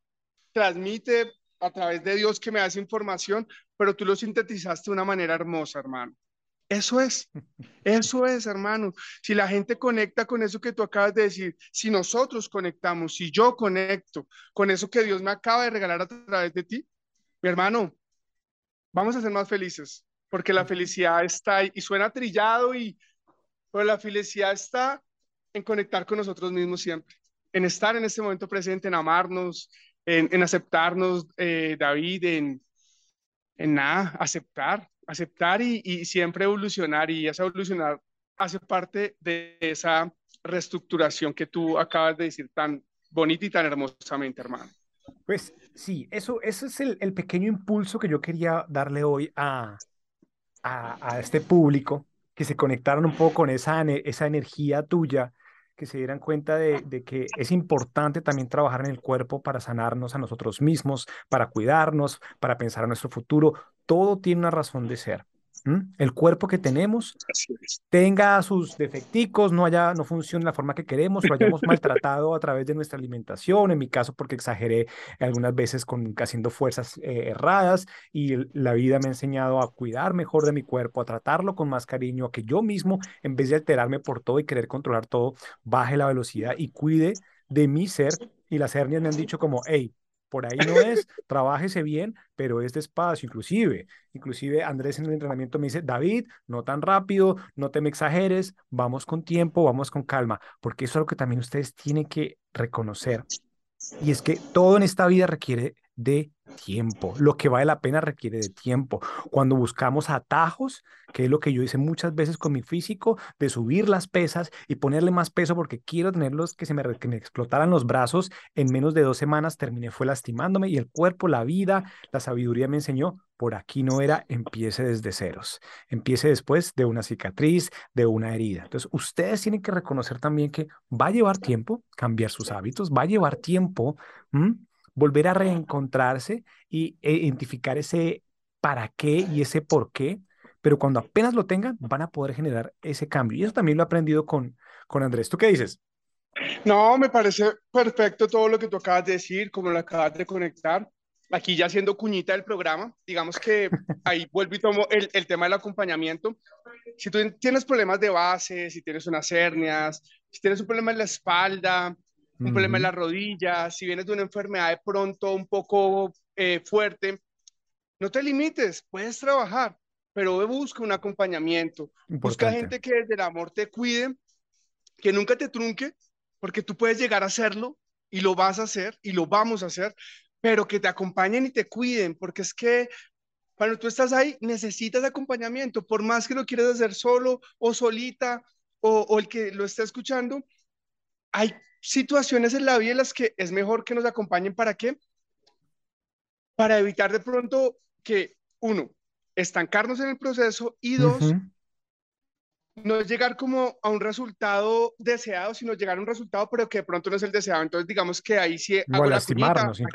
transmite 0.51 1.31
a 1.59 1.71
través 1.71 2.03
de 2.03 2.15
Dios 2.15 2.39
que 2.39 2.51
me 2.51 2.59
das 2.59 2.75
información, 2.75 3.47
pero 3.77 3.95
tú 3.95 4.05
lo 4.05 4.15
sintetizaste 4.15 4.89
de 4.89 4.93
una 4.93 5.05
manera 5.05 5.35
hermosa, 5.35 5.79
hermano. 5.79 6.15
Eso 6.69 7.01
es, 7.01 7.29
eso 7.83 8.25
es, 8.27 8.45
hermano. 8.45 8.93
Si 9.23 9.33
la 9.33 9.47
gente 9.47 9.77
conecta 9.77 10.25
con 10.25 10.43
eso 10.43 10.61
que 10.61 10.73
tú 10.73 10.83
acabas 10.83 11.13
de 11.13 11.23
decir, 11.23 11.57
si 11.71 11.89
nosotros 11.89 12.47
conectamos, 12.47 13.15
si 13.15 13.31
yo 13.31 13.55
conecto 13.55 14.27
con 14.53 14.69
eso 14.69 14.89
que 14.89 15.03
Dios 15.03 15.21
me 15.21 15.31
acaba 15.31 15.63
de 15.63 15.71
regalar 15.71 16.01
a 16.01 16.07
través 16.07 16.53
de 16.53 16.63
ti, 16.63 16.87
mi 17.41 17.49
hermano, 17.49 17.95
vamos 18.91 19.15
a 19.15 19.21
ser 19.21 19.31
más 19.31 19.49
felices, 19.49 20.05
porque 20.29 20.53
la 20.53 20.65
felicidad 20.65 21.23
está 21.23 21.57
ahí 21.57 21.71
y 21.73 21.81
suena 21.81 22.11
trillado 22.11 22.75
y, 22.75 22.99
pero 23.71 23.83
la 23.83 23.97
felicidad 23.97 24.51
está 24.51 25.01
en 25.53 25.63
conectar 25.63 26.05
con 26.05 26.17
nosotros 26.17 26.51
mismos 26.51 26.81
siempre, 26.81 27.15
en 27.51 27.65
estar 27.65 27.95
en 27.95 28.05
este 28.05 28.21
momento 28.21 28.47
presente, 28.47 28.87
en 28.87 28.93
amarnos, 28.93 29.71
en, 30.09 30.43
aceptarnos, 30.43 31.27
eh, 31.37 31.75
David, 31.79 32.23
en, 32.23 32.61
en 33.57 33.73
nada, 33.75 34.15
aceptar, 34.19 34.89
aceptar 35.05 35.61
y, 35.61 36.03
siempre 36.05 36.45
evolucionar 36.45 37.11
y 37.11 37.27
esa 37.27 37.43
evolucionar 37.43 38.01
hace 38.37 38.59
parte 38.59 39.15
de 39.19 39.57
esa 39.59 40.11
reestructuración 40.43 41.33
que 41.33 41.45
tú 41.45 41.77
acabas 41.77 42.17
de 42.17 42.23
decir 42.25 42.49
tan 42.53 42.83
bonita 43.11 43.45
y 43.45 43.49
tan 43.49 43.65
hermosamente, 43.65 44.41
hermano. 44.41 44.71
Pues 45.25 45.53
sí, 45.75 46.07
eso, 46.09 46.41
eso 46.41 46.65
es 46.65 46.79
el, 46.79 46.97
el 47.01 47.13
pequeño 47.13 47.47
impulso 47.47 47.99
que 47.99 48.09
yo 48.09 48.21
quería 48.21 48.65
darle 48.67 49.03
hoy 49.03 49.31
a, 49.35 49.77
a, 50.63 51.15
a, 51.15 51.19
este 51.19 51.41
público, 51.41 52.07
que 52.33 52.45
se 52.45 52.55
conectaron 52.55 53.05
un 53.05 53.15
poco 53.15 53.35
con 53.35 53.49
esa, 53.49 53.81
esa 53.83 54.25
energía 54.25 54.81
tuya 54.83 55.33
que 55.79 55.85
se 55.85 55.97
dieran 55.97 56.19
cuenta 56.19 56.57
de, 56.57 57.03
que 57.05 57.25
es 57.37 57.51
importante 57.51 58.21
también 58.21 58.49
trabajar 58.49 58.81
en 58.81 58.91
el 58.91 58.99
cuerpo 58.99 59.41
para 59.41 59.61
sanarnos 59.61 60.13
a 60.13 60.17
nosotros 60.17 60.61
mismos, 60.61 61.07
para 61.29 61.49
cuidarnos, 61.49 62.19
para 62.39 62.57
pensar 62.57 62.83
en 62.83 62.89
nuestro 62.89 63.09
futuro. 63.09 63.53
Todo 63.85 64.19
tiene 64.19 64.39
una 64.39 64.51
razón 64.51 64.89
de 64.89 64.97
ser. 64.97 65.25
El 65.97 66.13
cuerpo 66.13 66.47
que 66.47 66.57
tenemos 66.57 67.17
tenga 67.89 68.41
sus 68.41 68.77
defecticos, 68.77 69.51
no 69.51 69.65
haya, 69.65 69.93
no 69.93 70.03
funcione 70.03 70.43
de 70.43 70.45
la 70.45 70.53
forma 70.53 70.75
que 70.75 70.85
queremos, 70.85 71.27
lo 71.27 71.35
hayamos 71.35 71.61
maltratado 71.67 72.35
a 72.35 72.39
través 72.39 72.65
de 72.65 72.75
nuestra 72.75 72.97
alimentación, 72.97 73.71
en 73.71 73.77
mi 73.77 73.89
caso 73.89 74.13
porque 74.13 74.35
exageré 74.35 74.87
algunas 75.19 75.53
veces 75.53 75.85
con 75.85 76.13
haciendo 76.17 76.49
fuerzas 76.49 76.97
eh, 77.03 77.29
erradas 77.29 77.85
y 78.11 78.35
la 78.57 78.73
vida 78.73 78.99
me 78.99 79.07
ha 79.07 79.09
enseñado 79.09 79.61
a 79.61 79.71
cuidar 79.71 80.13
mejor 80.13 80.45
de 80.45 80.51
mi 80.51 80.63
cuerpo, 80.63 81.01
a 81.01 81.05
tratarlo 81.05 81.55
con 81.55 81.69
más 81.69 81.85
cariño, 81.85 82.25
a 82.25 82.31
que 82.31 82.43
yo 82.43 82.61
mismo, 82.61 82.99
en 83.23 83.35
vez 83.35 83.49
de 83.49 83.55
alterarme 83.55 83.99
por 83.99 84.21
todo 84.21 84.39
y 84.39 84.45
querer 84.45 84.67
controlar 84.67 85.07
todo, 85.07 85.33
baje 85.63 85.97
la 85.97 86.07
velocidad 86.07 86.55
y 86.57 86.71
cuide 86.71 87.13
de 87.47 87.67
mi 87.67 87.87
ser. 87.87 88.13
Y 88.49 88.57
las 88.57 88.75
hernias 88.75 89.01
me 89.01 89.09
han 89.09 89.15
dicho 89.15 89.37
como, 89.37 89.61
hey, 89.67 89.93
por 90.29 90.45
ahí 90.45 90.57
no 90.65 90.79
es, 90.79 91.07
trabájese 91.27 91.83
bien, 91.83 92.15
pero 92.35 92.61
es 92.61 92.73
despacio, 92.73 93.27
inclusive, 93.27 93.87
inclusive 94.13 94.63
Andrés 94.63 94.99
en 94.99 95.05
el 95.05 95.13
entrenamiento 95.13 95.59
me 95.59 95.67
dice, 95.67 95.81
David, 95.81 96.27
no 96.47 96.63
tan 96.63 96.81
rápido, 96.81 97.37
no 97.55 97.71
te 97.71 97.81
me 97.81 97.89
exageres, 97.89 98.55
vamos 98.69 99.05
con 99.05 99.23
tiempo, 99.23 99.63
vamos 99.63 99.91
con 99.91 100.03
calma, 100.03 100.39
porque 100.61 100.85
eso 100.85 100.93
es 100.93 100.95
algo 100.97 101.07
que 101.07 101.15
también 101.15 101.39
ustedes 101.39 101.73
tienen 101.73 102.05
que 102.05 102.37
reconocer. 102.53 103.23
Y 104.01 104.11
es 104.11 104.21
que 104.21 104.37
todo 104.53 104.77
en 104.77 104.83
esta 104.83 105.07
vida 105.07 105.25
requiere 105.27 105.75
de 105.95 106.31
tiempo. 106.49 107.13
Lo 107.17 107.37
que 107.37 107.49
vale 107.49 107.65
la 107.65 107.79
pena 107.79 108.01
requiere 108.01 108.39
de 108.39 108.49
tiempo. 108.49 108.99
Cuando 109.31 109.55
buscamos 109.55 110.09
atajos, 110.09 110.83
que 111.13 111.25
es 111.25 111.29
lo 111.29 111.39
que 111.39 111.53
yo 111.53 111.63
hice 111.63 111.77
muchas 111.77 112.15
veces 112.15 112.37
con 112.37 112.51
mi 112.51 112.61
físico, 112.61 113.17
de 113.39 113.49
subir 113.49 113.89
las 113.89 114.07
pesas 114.07 114.51
y 114.67 114.75
ponerle 114.75 115.11
más 115.11 115.29
peso 115.29 115.55
porque 115.55 115.79
quiero 115.79 116.11
tenerlos 116.11 116.53
que 116.53 116.65
se 116.65 116.73
me, 116.73 116.83
que 116.97 117.07
me 117.07 117.17
explotaran 117.17 117.69
los 117.69 117.85
brazos, 117.85 118.31
en 118.55 118.67
menos 118.71 118.93
de 118.93 119.01
dos 119.01 119.17
semanas 119.17 119.57
terminé 119.57 119.91
fue 119.91 120.05
lastimándome 120.05 120.69
y 120.69 120.77
el 120.77 120.89
cuerpo, 120.89 121.27
la 121.27 121.43
vida, 121.43 121.83
la 122.11 122.19
sabiduría 122.19 122.67
me 122.67 122.77
enseñó, 122.77 123.17
por 123.37 123.55
aquí 123.55 123.83
no 123.83 124.01
era, 124.01 124.25
empiece 124.27 124.83
desde 124.83 125.13
ceros, 125.13 125.61
empiece 125.87 126.27
después 126.27 126.73
de 126.75 126.83
una 126.83 127.03
cicatriz, 127.03 127.69
de 127.93 128.05
una 128.05 128.35
herida. 128.35 128.63
Entonces, 128.63 128.89
ustedes 128.91 129.41
tienen 129.41 129.61
que 129.61 129.71
reconocer 129.71 130.19
también 130.19 130.51
que 130.51 130.67
va 130.91 131.07
a 131.07 131.11
llevar 131.11 131.37
tiempo 131.37 131.83
cambiar 131.95 132.31
sus 132.31 132.51
hábitos, 132.51 132.91
va 132.91 133.03
a 133.03 133.05
llevar 133.05 133.37
tiempo 133.37 133.95
volver 134.99 135.27
a 135.27 135.33
reencontrarse 135.33 136.43
y 136.69 136.97
e 137.01 137.13
identificar 137.13 137.77
ese 137.77 138.23
para 138.59 138.89
qué 138.89 139.25
y 139.31 139.41
ese 139.41 139.61
por 139.61 139.91
qué, 139.91 140.19
pero 140.61 140.77
cuando 140.77 140.99
apenas 140.99 141.33
lo 141.33 141.45
tengan, 141.45 141.77
van 141.79 142.01
a 142.01 142.09
poder 142.09 142.35
generar 142.35 142.73
ese 142.81 143.07
cambio. 143.07 143.37
Y 143.37 143.43
eso 143.43 143.53
también 143.53 143.77
lo 143.77 143.83
he 143.83 143.85
aprendido 143.85 144.25
con, 144.25 144.57
con 144.87 145.03
Andrés. 145.03 145.29
¿Tú 145.29 145.37
qué 145.37 145.47
dices? 145.47 145.79
No, 146.65 146.97
me 146.97 147.09
parece 147.09 147.45
perfecto 147.71 148.27
todo 148.27 148.47
lo 148.47 148.59
que 148.59 148.67
tú 148.67 148.77
acabas 148.77 149.05
de 149.05 149.13
decir, 149.13 149.49
como 149.51 149.69
lo 149.69 149.79
acabas 149.79 150.13
de 150.13 150.25
conectar. 150.25 150.87
Aquí 151.31 151.55
ya 151.55 151.69
siendo 151.69 151.95
cuñita 151.95 152.33
del 152.33 152.43
programa, 152.43 152.93
digamos 153.05 153.37
que 153.37 153.69
ahí 154.03 154.27
vuelvo 154.31 154.55
y 154.55 154.59
tomo 154.59 154.87
el, 154.89 155.09
el 155.13 155.27
tema 155.27 155.45
del 155.45 155.53
acompañamiento. 155.53 156.37
Si 156.97 157.09
tú 157.09 157.19
tienes 157.39 157.65
problemas 157.65 157.99
de 157.99 158.09
base, 158.09 158.69
si 158.69 158.81
tienes 158.81 159.05
unas 159.07 159.31
hernias, 159.31 160.01
si 160.29 160.41
tienes 160.41 160.59
un 160.59 160.67
problema 160.67 160.91
en 160.91 160.97
la 160.97 161.03
espalda, 161.03 161.95
un 162.39 162.53
problema 162.53 162.77
en 162.77 162.83
la 162.83 162.91
rodilla, 162.91 163.69
si 163.69 163.85
vienes 163.85 164.05
de 164.05 164.13
una 164.13 164.21
enfermedad 164.21 164.69
de 164.69 164.79
pronto 164.83 165.33
un 165.33 165.45
poco 165.45 166.13
eh, 166.35 166.61
fuerte, 166.65 167.21
no 167.99 168.09
te 168.09 168.23
limites, 168.23 168.85
puedes 168.89 169.19
trabajar, 169.19 169.77
pero 170.13 170.47
busca 170.47 170.81
un 170.81 170.93
acompañamiento. 170.93 171.91
Busca 172.07 172.51
gente 172.51 172.79
que 172.79 172.93
desde 172.93 173.15
el 173.15 173.21
amor 173.21 173.51
te 173.51 173.69
cuide, 173.69 174.15
que 174.97 175.11
nunca 175.11 175.37
te 175.37 175.49
trunque, 175.49 175.93
porque 176.39 176.63
tú 176.63 176.77
puedes 176.77 176.97
llegar 176.97 177.23
a 177.23 177.27
hacerlo 177.27 177.77
y 178.09 178.21
lo 178.21 178.35
vas 178.35 178.59
a 178.59 178.63
hacer 178.63 178.97
y 179.01 179.11
lo 179.11 179.27
vamos 179.27 179.61
a 179.61 179.67
hacer, 179.67 179.93
pero 180.39 180.65
que 180.65 180.79
te 180.79 180.87
acompañen 180.87 181.45
y 181.45 181.49
te 181.51 181.67
cuiden, 181.67 182.15
porque 182.15 182.41
es 182.41 182.53
que 182.53 182.87
cuando 183.55 183.77
tú 183.77 183.87
estás 183.89 184.13
ahí 184.13 184.37
necesitas 184.39 185.03
acompañamiento, 185.03 185.85
por 185.85 186.01
más 186.01 186.25
que 186.25 186.35
lo 186.35 186.45
quieras 186.45 186.67
hacer 186.67 186.93
solo 186.93 187.41
o 187.57 187.73
solita 187.73 188.41
o, 188.79 189.01
o 189.01 189.19
el 189.19 189.27
que 189.27 189.51
lo 189.51 189.65
esté 189.65 189.83
escuchando, 189.83 190.41
hay 191.33 191.53
situaciones 191.81 192.53
en 192.53 192.65
la 192.65 192.77
vida 192.77 192.91
en 192.91 192.97
las 192.97 193.13
que 193.13 193.33
es 193.37 193.51
mejor 193.51 193.83
que 193.83 193.95
nos 193.95 194.05
acompañen 194.05 194.55
para 194.55 194.73
qué? 194.73 194.99
Para 196.55 196.79
evitar 196.79 197.11
de 197.11 197.19
pronto 197.19 197.77
que, 198.03 198.35
uno, 198.59 198.91
estancarnos 199.35 199.99
en 199.99 200.09
el 200.09 200.17
proceso 200.17 200.77
y 200.81 200.97
dos, 200.97 201.33
no 202.75 203.01
llegar 203.01 203.37
como 203.37 203.77
a 203.81 203.89
un 203.89 203.99
resultado 203.99 204.95
deseado, 204.97 205.53
sino 205.53 205.73
llegar 205.73 205.97
a 205.97 206.01
un 206.01 206.07
resultado, 206.07 206.49
pero 206.49 206.67
que 206.67 206.79
de 206.79 206.83
pronto 206.83 207.09
no 207.09 207.15
es 207.15 207.23
el 207.23 207.31
deseado. 207.31 207.61
Entonces, 207.61 207.87
digamos 207.87 208.21
que 208.21 208.37
ahí 208.37 208.57
sí, 208.57 208.81
hago 208.91 209.05
la 209.05 209.17
aquí 209.17 209.33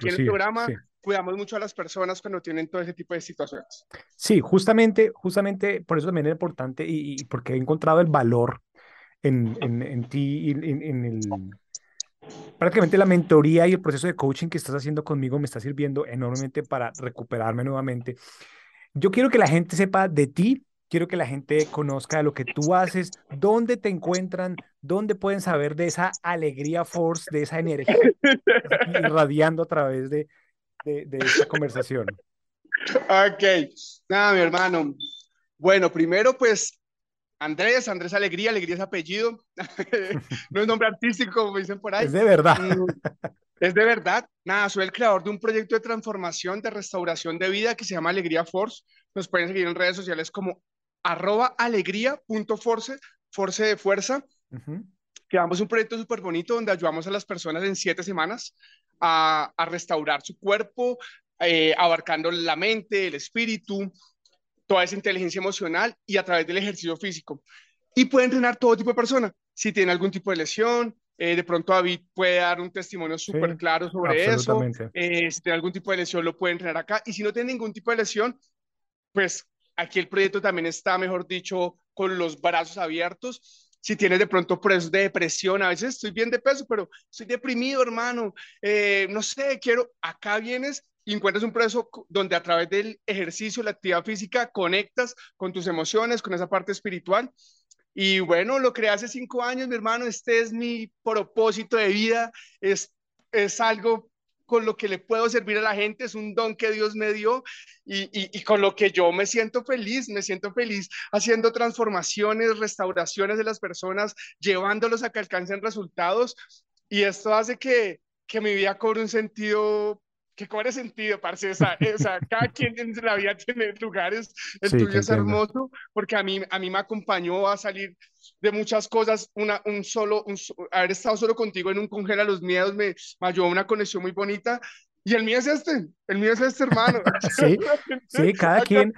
en 0.09 0.15
el 0.15 0.25
programa, 0.25 0.67
cuidamos 1.01 1.37
mucho 1.37 1.57
a 1.57 1.59
las 1.59 1.75
personas 1.75 2.21
cuando 2.23 2.41
tienen 2.41 2.69
todo 2.69 2.81
ese 2.81 2.95
tipo 2.95 3.15
de 3.15 3.21
situaciones. 3.21 3.87
Sí, 4.17 4.41
justamente, 4.41 5.13
justamente 5.15 5.83
por 5.83 5.99
eso 5.99 6.07
también 6.07 6.27
es 6.27 6.33
importante 6.33 6.85
y, 6.87 7.23
porque 7.25 7.53
he 7.53 7.57
encontrado 7.57 8.01
el 8.01 8.07
valor 8.07 8.63
en, 9.23 9.57
en, 9.61 9.83
en 9.83 10.09
ti, 10.09 10.51
en, 10.51 10.83
en 10.83 11.05
el 11.05 11.21
prácticamente 12.59 12.99
la 12.99 13.07
mentoría 13.07 13.67
y 13.67 13.73
el 13.73 13.81
proceso 13.81 14.07
de 14.07 14.17
coaching 14.17 14.49
que 14.49 14.59
estás 14.59 14.75
haciendo 14.75 15.05
conmigo 15.05 15.39
me 15.39 15.45
está 15.45 15.61
sirviendo 15.61 16.07
enormemente 16.07 16.63
para 16.63 16.93
recuperarme 16.99 17.65
nuevamente. 17.65 18.17
Yo 18.95 19.11
quiero 19.11 19.29
que 19.29 19.39
la 19.39 19.49
gente 19.49 19.77
sepa 19.77 20.09
de 20.09 20.27
ti, 20.27 20.65
quiero 20.89 21.09
que 21.09 21.17
la 21.17 21.27
gente 21.27 21.67
conozca 21.71 22.23
lo 22.23 22.33
que 22.33 22.45
tú 22.45 22.75
haces, 22.75 23.11
dónde 23.37 23.77
te 23.77 23.89
encuentran, 23.89 24.57
dónde 24.81 25.15
pueden 25.15 25.41
saber 25.41 25.75
de 25.75 25.87
esa 25.87 26.13
alegría 26.23 26.85
force, 26.85 27.29
de 27.31 27.43
esa 27.43 27.59
energía 27.59 27.97
irradiando 28.89 29.65
a 29.65 29.67
través 29.67 30.11
de, 30.11 30.29
esta 30.85 31.47
conversación. 31.47 32.07
Ok, 33.09 33.43
nada, 34.09 34.35
mi 34.35 34.41
hermano. 34.41 34.95
Bueno, 35.59 35.91
primero 35.91 36.37
pues 36.37 36.79
Andrés, 37.45 37.89
Andrés 37.89 38.15
Alegría, 38.15 38.51
Alegría 38.51 38.77
es 38.77 38.81
apellido, 38.81 39.39
no 40.51 40.61
es 40.63 40.67
nombre 40.67 40.89
artístico 40.89 41.45
como 41.45 41.59
dicen 41.59 41.79
por 41.79 41.95
ahí. 41.95 42.07
Es 42.07 42.13
de 42.13 42.25
verdad. 42.25 42.59
Mm, 42.59 42.87
es 43.61 43.75
de 43.75 43.85
verdad. 43.85 44.27
Nada, 44.45 44.69
soy 44.71 44.85
el 44.85 44.93
creador 44.93 45.23
de 45.23 45.31
un 45.31 45.39
proyecto 45.39 45.75
de 45.75 45.81
transformación, 45.81 46.63
de 46.63 46.71
restauración 46.71 47.39
de 47.39 47.51
vida 47.51 47.75
que 47.75 47.85
se 47.85 47.95
llama 47.95 48.11
Alegría 48.11 48.47
Force. 48.47 48.83
Nos 49.15 49.29
pueden 49.29 49.49
seguir 49.49 49.67
en 49.67 49.75
redes 49.75 49.97
sociales 49.97 50.31
como 50.31 50.63
arroba 51.03 51.55
alegría.force, 51.59 52.99
force 53.31 53.65
de 53.65 53.77
fuerza. 53.77 54.25
Creamos 55.29 55.61
un 55.61 55.69
proyecto 55.69 55.99
súper 55.99 56.23
bonito 56.23 56.55
donde 56.55 56.73
ayudamos 56.73 57.07
a 57.07 57.11
las 57.11 57.27
personas 57.27 57.63
en 57.65 57.77
siete 57.77 58.03
semanas 58.03 58.55
a, 59.01 59.53
restaurar 59.67 60.23
su 60.23 60.39
cuerpo, 60.39 60.97
eh, 61.41 61.75
abarcando 61.77 62.31
la 62.31 62.57
mente, 62.57 63.09
el 63.09 63.15
espíritu, 63.17 63.93
toda 64.75 64.83
esa 64.83 64.97
inteligencia 64.97 65.39
emocional 65.39 65.95
y 66.05 66.17
a 66.17 66.25
través 66.25 66.49
del 66.49 66.59
ejercicio 66.59 66.97
físico. 66.97 67.45
Y 67.95 68.07
puede 68.07 68.25
entrenar 68.25 68.57
todo 68.57 68.77
tipo 68.77 68.91
de 68.91 68.97
persona. 68.97 69.33
Si 69.55 69.73
tiene 69.73 69.93
algún 69.93 70.11
tipo 70.11 70.33
de 70.33 70.39
lesión, 70.39 70.93
eh, 71.17 71.37
de 71.37 71.45
pronto 71.45 71.73
David 71.73 72.01
puede 72.13 72.39
dar 72.39 72.61
un 72.61 72.73
testimonio 72.73 73.17
súper 73.17 73.57
claro 73.57 73.89
sobre 73.89 74.25
eso. 74.25 74.61
Eh, 74.93 75.31
si 75.31 75.41
tiene 75.43 75.55
algún 75.55 75.71
tipo 75.71 75.93
de 75.93 75.99
lesión, 75.99 76.25
lo 76.25 76.37
puede 76.37 76.55
entrenar 76.55 76.77
acá. 76.77 77.01
Y 77.07 77.13
si 77.13 77.23
no 77.23 77.33
tiene 77.33 77.53
ningún 77.53 77.73
tipo 77.73 77.93
de 77.93 77.99
lesión, 77.99 78.37
pues 79.13 79.47
aquí 79.77 80.01
el 80.01 80.09
proyecto 80.09 80.41
también 80.41 80.67
está, 80.67 80.99
mejor 80.99 81.25
dicho, 81.25 81.79
con 81.95 82.19
los 82.19 82.41
brazos 82.41 82.77
abiertos. 82.77 83.71
Si 83.81 83.95
tienes 83.95 84.19
de 84.19 84.27
pronto 84.27 84.61
procesos 84.61 84.91
de 84.91 85.03
depresión, 85.03 85.63
a 85.63 85.69
veces 85.69 85.91
estoy 85.91 86.11
bien 86.11 86.31
de 86.31 86.41
peso, 86.41 86.67
pero 86.69 86.91
estoy 87.09 87.27
deprimido, 87.27 87.81
hermano. 87.81 88.35
Eh, 88.61 89.07
no 89.09 89.23
sé, 89.23 89.61
quiero, 89.63 89.93
acá 90.03 90.41
vienes 90.41 90.85
y 91.05 91.15
encuentras 91.15 91.45
un 91.45 91.53
proceso 91.53 91.89
donde 92.09 92.37
a 92.37 92.43
través 92.43 92.69
del 92.71 93.01
ejercicio, 93.07 93.63
la 93.63 93.71
actividad 93.71 94.05
física, 94.05 94.51
conectas 94.51 95.15
con 95.37 95.53
tus 95.53 95.67
emociones, 95.67 96.23
con 96.23 96.35
esa 96.35 96.49
parte 96.49 96.73
espiritual. 96.73 97.31
Y 97.95 98.21
bueno, 98.21 98.59
lo 98.59 98.73
creé 98.73 98.91
hace 98.91 99.07
cinco 99.09 99.43
años, 99.43 99.69
mi 99.69 99.77
hermano, 99.77 100.07
este 100.07 100.41
es 100.41 100.53
mi 100.53 100.91
propósito 101.03 101.77
de 101.77 101.89
vida, 101.89 102.33
es, 102.61 102.93
es 103.31 103.61
algo 103.61 104.11
con 104.47 104.67
lo 104.67 104.77
que 104.77 104.89
le 104.89 104.99
puedo 104.99 105.29
servir 105.29 105.59
a 105.59 105.63
la 105.63 105.75
gente, 105.75 106.05
es 106.05 106.15
un 106.15 106.35
don 106.35 106.55
que 106.55 106.71
Dios 106.71 106.95
me 106.95 107.13
dio 107.13 107.43
y, 107.85 108.03
y, 108.03 108.31
y, 108.33 108.43
con 108.43 108.61
lo 108.61 108.75
que 108.75 108.91
yo 108.91 109.11
me 109.11 109.27
siento 109.27 109.65
feliz, 109.65 110.09
me 110.09 110.23
siento 110.23 110.53
feliz 110.53 110.89
haciendo 111.13 111.53
transformaciones, 111.53 112.59
restauraciones 112.59 113.39
de 113.39 113.45
las 113.45 113.59
personas, 113.59 114.15
llevándolos 114.39 115.03
a 115.03 115.11
que 115.11 115.21
alcancen 115.21 115.63
resultados 115.63 116.37
y 116.89 117.03
esto 117.03 117.35
hace 117.35 117.57
que, 117.57 118.01
que 118.27 118.41
mi 118.41 118.55
vida 118.55 118.77
cobre 118.77 119.01
un 119.01 119.09
sentido 119.09 120.03
que 120.35 120.49
cobre 120.49 120.73
sentido, 120.73 121.21
parce. 121.21 121.51
O 121.51 121.55
sea, 121.55 121.79
o 121.95 121.99
sea, 121.99 122.19
cada 122.31 122.49
quien 122.49 122.79
en 122.79 122.93
la 123.03 123.17
vida 123.17 123.37
tiene 123.37 123.73
lugares. 123.81 124.33
El 124.61 124.71
tuyo 124.71 125.01
es 125.01 125.09
hermoso 125.09 125.71
porque 125.93 126.17
a 126.17 126.23
mí, 126.23 126.41
a 126.51 126.59
mí 126.59 126.71
me 126.71 126.79
acompañó 126.79 127.49
a 127.49 127.57
salir 127.57 127.97
de 128.41 128.53
muchas 128.53 128.89
cosas. 128.89 129.31
Una, 129.35 129.61
un 129.65 129.85
solo, 129.85 130.25
un, 130.25 130.37
haber 130.71 130.93
estado 130.93 131.17
solo 131.17 131.35
contigo 131.35 131.71
en 131.71 131.79
un 131.79 131.89
congela 131.89 132.25
los 132.25 132.43
miedos 132.43 132.75
me, 132.75 132.95
me 133.21 133.29
ayudó 133.29 133.47
a 133.47 133.51
una 133.51 133.67
conexión 133.67 134.03
muy 134.03 134.13
bonita. 134.13 134.61
Y 135.05 135.15
el 135.15 135.23
mío 135.23 135.39
es 135.39 135.47
este, 135.47 135.87
el 136.09 136.19
mío 136.19 136.33
es 136.33 136.41
este 136.41 136.65
hermano. 136.65 137.01
sí, 137.37 137.59
sí, 138.09 138.33
cada 138.39 138.63
quien, 138.63 138.93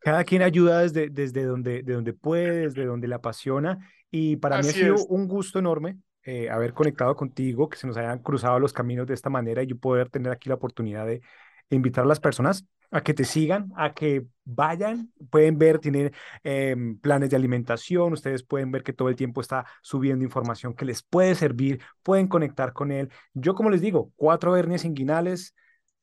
cada 0.00 0.24
quien 0.24 0.42
ayuda 0.42 0.82
desde, 0.82 1.10
desde 1.10 1.44
donde, 1.44 1.82
de 1.82 1.92
donde 1.92 2.12
puede, 2.12 2.68
desde 2.68 2.84
donde 2.84 3.08
le 3.08 3.14
apasiona. 3.16 3.78
Y 4.10 4.36
para 4.36 4.60
mí 4.60 4.68
ha 4.68 4.72
sido 4.72 5.04
un 5.06 5.26
gusto 5.26 5.58
enorme 5.58 5.98
eh, 6.24 6.50
haber 6.50 6.72
conectado 6.74 7.16
contigo, 7.16 7.68
que 7.68 7.76
se 7.76 7.86
nos 7.86 7.96
hayan 7.96 8.18
cruzado 8.20 8.58
los 8.58 8.72
caminos 8.72 9.06
de 9.06 9.14
esta 9.14 9.30
manera 9.30 9.62
y 9.62 9.66
yo 9.66 9.78
poder 9.78 10.08
tener 10.10 10.32
aquí 10.32 10.48
la 10.48 10.56
oportunidad 10.56 11.06
de 11.06 11.22
invitar 11.70 12.04
a 12.04 12.08
las 12.08 12.20
personas 12.20 12.66
a 12.90 13.02
que 13.02 13.12
te 13.12 13.24
sigan, 13.24 13.72
a 13.76 13.92
que 13.92 14.24
vayan, 14.44 15.12
pueden 15.30 15.58
ver, 15.58 15.80
tienen 15.80 16.12
em, 16.44 16.96
planes 16.98 17.30
de 17.30 17.36
alimentación, 17.36 18.12
ustedes 18.12 18.44
pueden 18.44 18.70
ver 18.70 18.82
que 18.84 18.92
todo 18.92 19.08
el 19.08 19.16
tiempo 19.16 19.40
está 19.40 19.66
subiendo 19.82 20.24
información 20.24 20.74
que 20.74 20.84
les 20.84 21.02
puede 21.02 21.34
servir, 21.34 21.80
pueden 22.02 22.28
conectar 22.28 22.72
con 22.72 22.92
él. 22.92 23.10
Yo, 23.32 23.54
como 23.54 23.70
les 23.70 23.80
digo, 23.80 24.12
cuatro 24.16 24.56
hernias 24.56 24.84
inguinales, 24.84 25.54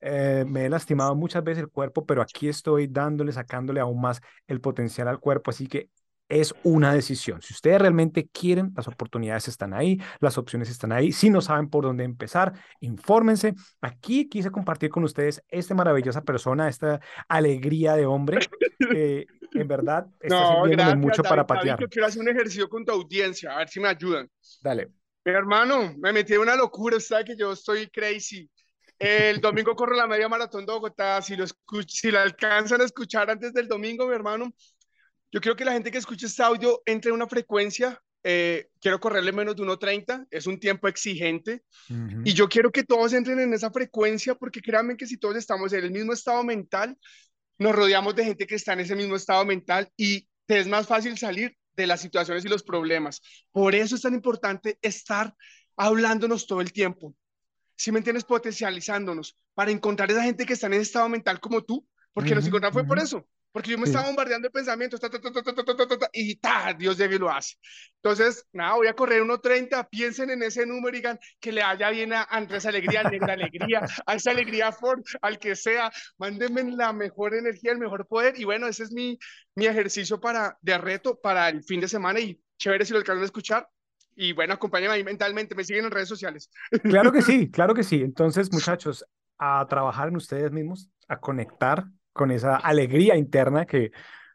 eh, 0.02 0.44
me 0.48 0.66
he 0.66 0.70
lastimado 0.70 1.16
muchas 1.16 1.44
veces 1.44 1.64
el 1.64 1.70
cuerpo, 1.70 2.06
pero 2.06 2.22
aquí 2.22 2.50
estoy 2.50 2.88
dándole, 2.88 3.32
sacándole 3.32 3.80
aún 3.80 4.02
más 4.02 4.22
el 4.48 4.60
potencial 4.60 5.08
al 5.08 5.20
cuerpo, 5.20 5.52
así 5.52 5.68
que 5.68 5.90
es 6.32 6.56
una 6.64 6.94
decisión. 6.94 7.42
Si 7.42 7.54
ustedes 7.54 7.82
realmente 7.82 8.30
quieren, 8.32 8.72
las 8.76 8.88
oportunidades 8.88 9.50
están 9.50 9.74
ahí, 9.74 10.02
las 10.22 10.38
opciones 10.38 10.70
están 10.70 10.94
ahí. 10.94 11.12
Si 11.12 11.30
no 11.30 11.42
saben 11.42 11.70
por 11.70 11.84
dónde 11.84 12.06
empezar, 12.06 12.54
infórmense. 12.80 13.54
Aquí 13.82 14.30
quise 14.30 14.50
compartir 14.50 14.90
con 14.90 15.04
ustedes 15.04 15.44
esta 15.50 15.76
maravillosa 15.76 16.22
persona, 16.22 16.70
esta 16.70 17.02
alegría 17.28 17.96
de 17.96 18.06
hombre 18.06 18.40
que 18.80 19.28
en 19.54 19.68
verdad 19.68 20.08
está 20.22 20.66
no, 20.66 20.96
mucho 20.96 21.22
para 21.22 21.46
patear. 21.46 21.78
yo 21.78 21.90
quiero 21.90 22.08
hacer 22.08 22.22
un 22.22 22.30
ejercicio 22.30 22.70
con 22.70 22.86
tu 22.86 22.94
audiencia, 22.94 23.54
a 23.54 23.58
ver 23.58 23.68
si 23.68 23.82
me 23.82 23.90
ayudan. 23.90 24.30
Dale. 24.62 24.90
Mi 25.26 25.34
hermano, 25.34 25.94
me 25.98 26.14
metí 26.14 26.34
en 26.34 26.40
una 26.40 26.56
locura, 26.56 26.98
sabe 27.02 27.26
que 27.26 27.36
yo 27.38 27.52
estoy 27.52 27.88
crazy. 27.90 28.50
El 28.98 29.42
domingo 29.42 29.76
corro 29.76 29.96
la 29.96 30.08
media 30.08 30.30
maratón 30.30 30.66
de 30.66 30.72
Bogotá. 30.72 31.22
Si 31.22 31.36
lo, 31.36 31.46
si 31.88 32.10
lo 32.10 32.20
alcanzan 32.20 32.82
a 32.82 32.86
escuchar 32.86 33.30
antes 33.30 33.52
del 33.52 33.68
domingo, 33.68 34.08
mi 34.08 34.16
hermano, 34.16 34.54
yo 35.32 35.40
quiero 35.40 35.56
que 35.56 35.66
la 35.66 35.74
gente 35.74 35.92
que 35.92 35.98
escuche 35.98 36.26
este 36.26 36.44
audio 36.44 36.82
entre 36.86 37.10
en 37.10 37.16
una 37.16 37.28
frecuencia. 37.28 38.02
Eh, 38.24 38.70
quiero 38.80 39.00
correrle 39.00 39.32
menos 39.32 39.56
de 39.56 39.64
1.30, 39.64 40.28
es 40.30 40.46
un 40.46 40.60
tiempo 40.60 40.88
exigente. 40.88 41.64
Y 42.24 42.34
yo 42.34 42.48
quiero 42.48 42.72
que 42.72 42.84
todos 42.84 43.14
entren 43.14 43.40
en 43.40 43.54
esa 43.54 43.72
frecuencia 43.72 44.36
porque 44.36 44.62
créanme 44.62 44.96
que 44.96 45.08
si 45.08 45.18
todos 45.18 45.38
estamos 45.38 45.74
en 45.74 45.86
el 45.86 45.92
mismo 45.92 46.14
estado 46.14 46.44
mental, 46.44 46.96
nos 47.58 47.74
rodeamos 47.74 48.16
de 48.16 48.26
gente 48.26 48.46
que 48.46 48.56
está 48.56 48.74
en 48.74 48.82
ese 48.82 48.96
mismo 48.96 49.16
estado 49.16 49.44
mental 49.46 49.90
y 49.98 50.28
te 50.46 50.60
es 50.60 50.68
más 50.68 50.86
fácil 50.86 51.18
salir 51.18 51.58
de 51.76 51.88
las 51.88 52.02
situaciones 52.02 52.46
y 52.46 52.50
los 52.50 52.62
problemas. 52.62 53.22
Por 53.52 53.74
eso 53.74 53.96
es 53.96 54.02
tan 54.02 54.14
importante 54.14 54.78
estar 54.82 55.34
hablándonos 55.76 56.46
todo 56.46 56.62
el 56.62 56.72
tiempo. 56.72 57.16
Si 57.76 57.92
me 57.92 58.00
entiendes, 58.00 58.26
potencializándonos 58.26 59.36
para 59.56 59.72
encontrar 59.72 60.12
esa 60.12 60.24
gente 60.24 60.46
que 60.46 60.54
está 60.54 60.68
en 60.68 60.74
ese 60.74 60.84
estado 60.84 61.10
mental 61.10 61.40
como 61.40 61.64
tú, 61.64 61.88
porque 62.14 62.36
nos 62.36 62.46
encontramos 62.46 62.74
fue 62.74 62.86
por 62.86 63.00
eso, 63.00 63.26
porque 63.52 63.72
yo 63.72 63.78
me 63.78 63.86
estaba 63.86 64.06
bombardeando 64.06 64.48
de 64.48 64.52
pensamientos, 64.52 65.00
y 66.14 66.36
ta, 66.36 66.74
Dios 66.74 66.98
llega 66.98 67.16
y 67.16 67.20
lo 67.20 67.30
hace. 67.30 67.56
Entonces, 67.96 68.46
nada, 68.54 68.76
voy 68.76 68.88
a 68.88 68.94
correr 68.94 69.22
1.30, 69.22 69.90
piensen 69.90 70.30
en 70.30 70.44
ese 70.44 70.66
número 70.66 70.96
y 70.96 71.00
digan 71.00 71.20
que 71.40 71.52
le 71.52 71.62
haya 71.62 71.90
bien 71.90 72.14
a 72.14 72.24
Andrés 72.24 72.66
Alegría, 72.66 73.02
al 73.02 73.12
Negra 73.12 73.34
Alegría, 73.34 73.86
a 74.06 74.16
esa 74.16 74.32
Alegría 74.32 74.72
Ford, 74.72 75.04
al 75.22 75.40
que 75.40 75.56
sea, 75.56 75.92
mándenme 76.18 76.64
la 76.72 76.94
mejor 76.94 77.36
energía, 77.36 77.72
el 77.72 77.80
mejor 77.80 78.08
poder, 78.08 78.40
y 78.40 78.46
bueno, 78.46 78.68
ese 78.68 78.84
es 78.84 78.92
mi, 78.92 79.20
mi 79.56 79.66
ejercicio 79.66 80.20
para, 80.20 80.58
de 80.62 80.78
reto 80.78 81.20
para 81.20 81.50
el 81.50 81.64
fin 81.64 81.82
de 81.82 81.88
semana, 81.88 82.20
y 82.20 82.42
chévere 82.58 82.86
si 82.86 82.94
lo 82.94 83.00
alcanzan 83.00 83.24
a 83.24 83.26
escuchar, 83.26 83.68
y 84.16 84.34
bueno, 84.34 84.54
acompáñenme 84.54 84.96
ahí 84.96 85.04
mentalmente, 85.04 85.56
me 85.56 85.64
siguen 85.64 85.86
en 85.86 85.92
redes 85.92 86.10
sociales. 86.10 86.50
Claro 86.84 87.12
que 87.12 87.22
sí, 87.22 87.50
claro 87.52 87.74
que 87.74 87.84
sí. 87.84 88.02
Entonces, 88.02 88.52
muchachos, 88.52 89.06
a 89.38 89.66
trabajar 89.68 90.10
en 90.10 90.16
ustedes 90.16 90.52
mismos, 90.52 90.90
a 91.08 91.20
conectar 91.20 91.86
con 92.14 92.32
esa 92.32 92.56
alegría 92.56 93.16
interna 93.16 93.66
que 93.66 93.92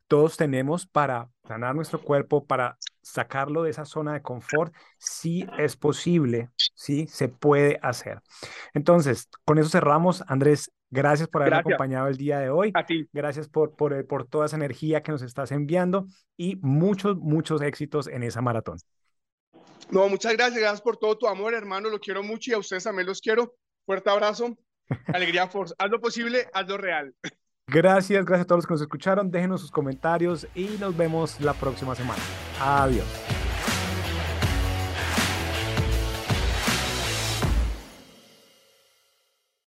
todos 0.08 0.36
tenemos 0.36 0.86
para 0.86 1.28
sanar 1.46 1.74
nuestro 1.74 2.00
cuerpo, 2.00 2.46
para 2.46 2.76
sacarlo 3.02 3.62
de 3.62 3.70
esa 3.70 3.84
zona 3.84 4.14
de 4.14 4.22
confort, 4.22 4.74
sí 4.98 5.46
es 5.58 5.76
posible, 5.76 6.50
sí 6.74 7.06
se 7.08 7.28
puede 7.28 7.78
hacer. 7.82 8.20
Entonces, 8.74 9.28
con 9.44 9.58
eso 9.58 9.68
cerramos. 9.68 10.22
Andrés, 10.26 10.72
gracias 10.90 11.28
por 11.28 11.42
haberme 11.42 11.60
acompañado 11.60 12.08
el 12.08 12.16
día 12.16 12.38
de 12.38 12.50
hoy. 12.50 12.72
A 12.74 12.86
ti. 12.86 13.08
Gracias 13.12 13.48
por, 13.48 13.74
por, 13.74 13.92
eh, 13.92 14.04
por 14.04 14.26
toda 14.26 14.46
esa 14.46 14.56
energía 14.56 15.02
que 15.02 15.12
nos 15.12 15.22
estás 15.22 15.52
enviando 15.52 16.06
y 16.36 16.56
muchos, 16.56 17.16
muchos 17.16 17.62
éxitos 17.62 18.06
en 18.06 18.22
esa 18.22 18.40
maratón. 18.40 18.78
No, 19.90 20.08
muchas 20.08 20.32
gracias, 20.32 20.60
gracias 20.60 20.82
por 20.82 20.96
todo 20.96 21.16
tu 21.16 21.28
amor, 21.28 21.54
hermano, 21.54 21.88
lo 21.90 22.00
quiero 22.00 22.22
mucho 22.22 22.50
y 22.50 22.54
a 22.54 22.58
ustedes 22.58 22.84
también 22.84 23.06
los 23.06 23.20
quiero. 23.20 23.54
Fuerte 23.84 24.10
abrazo, 24.10 24.56
alegría, 25.14 25.48
force. 25.48 25.74
Haz 25.78 25.90
lo 25.90 26.00
posible, 26.00 26.48
haz 26.52 26.66
lo 26.66 26.76
real. 26.76 27.14
Gracias, 27.68 28.24
gracias 28.24 28.44
a 28.44 28.46
todos 28.46 28.58
los 28.58 28.66
que 28.66 28.74
nos 28.74 28.80
escucharon. 28.80 29.30
Déjenos 29.30 29.60
sus 29.60 29.72
comentarios 29.72 30.46
y 30.54 30.76
nos 30.78 30.96
vemos 30.96 31.40
la 31.40 31.52
próxima 31.52 31.96
semana. 31.96 32.22
Adiós. 32.60 33.35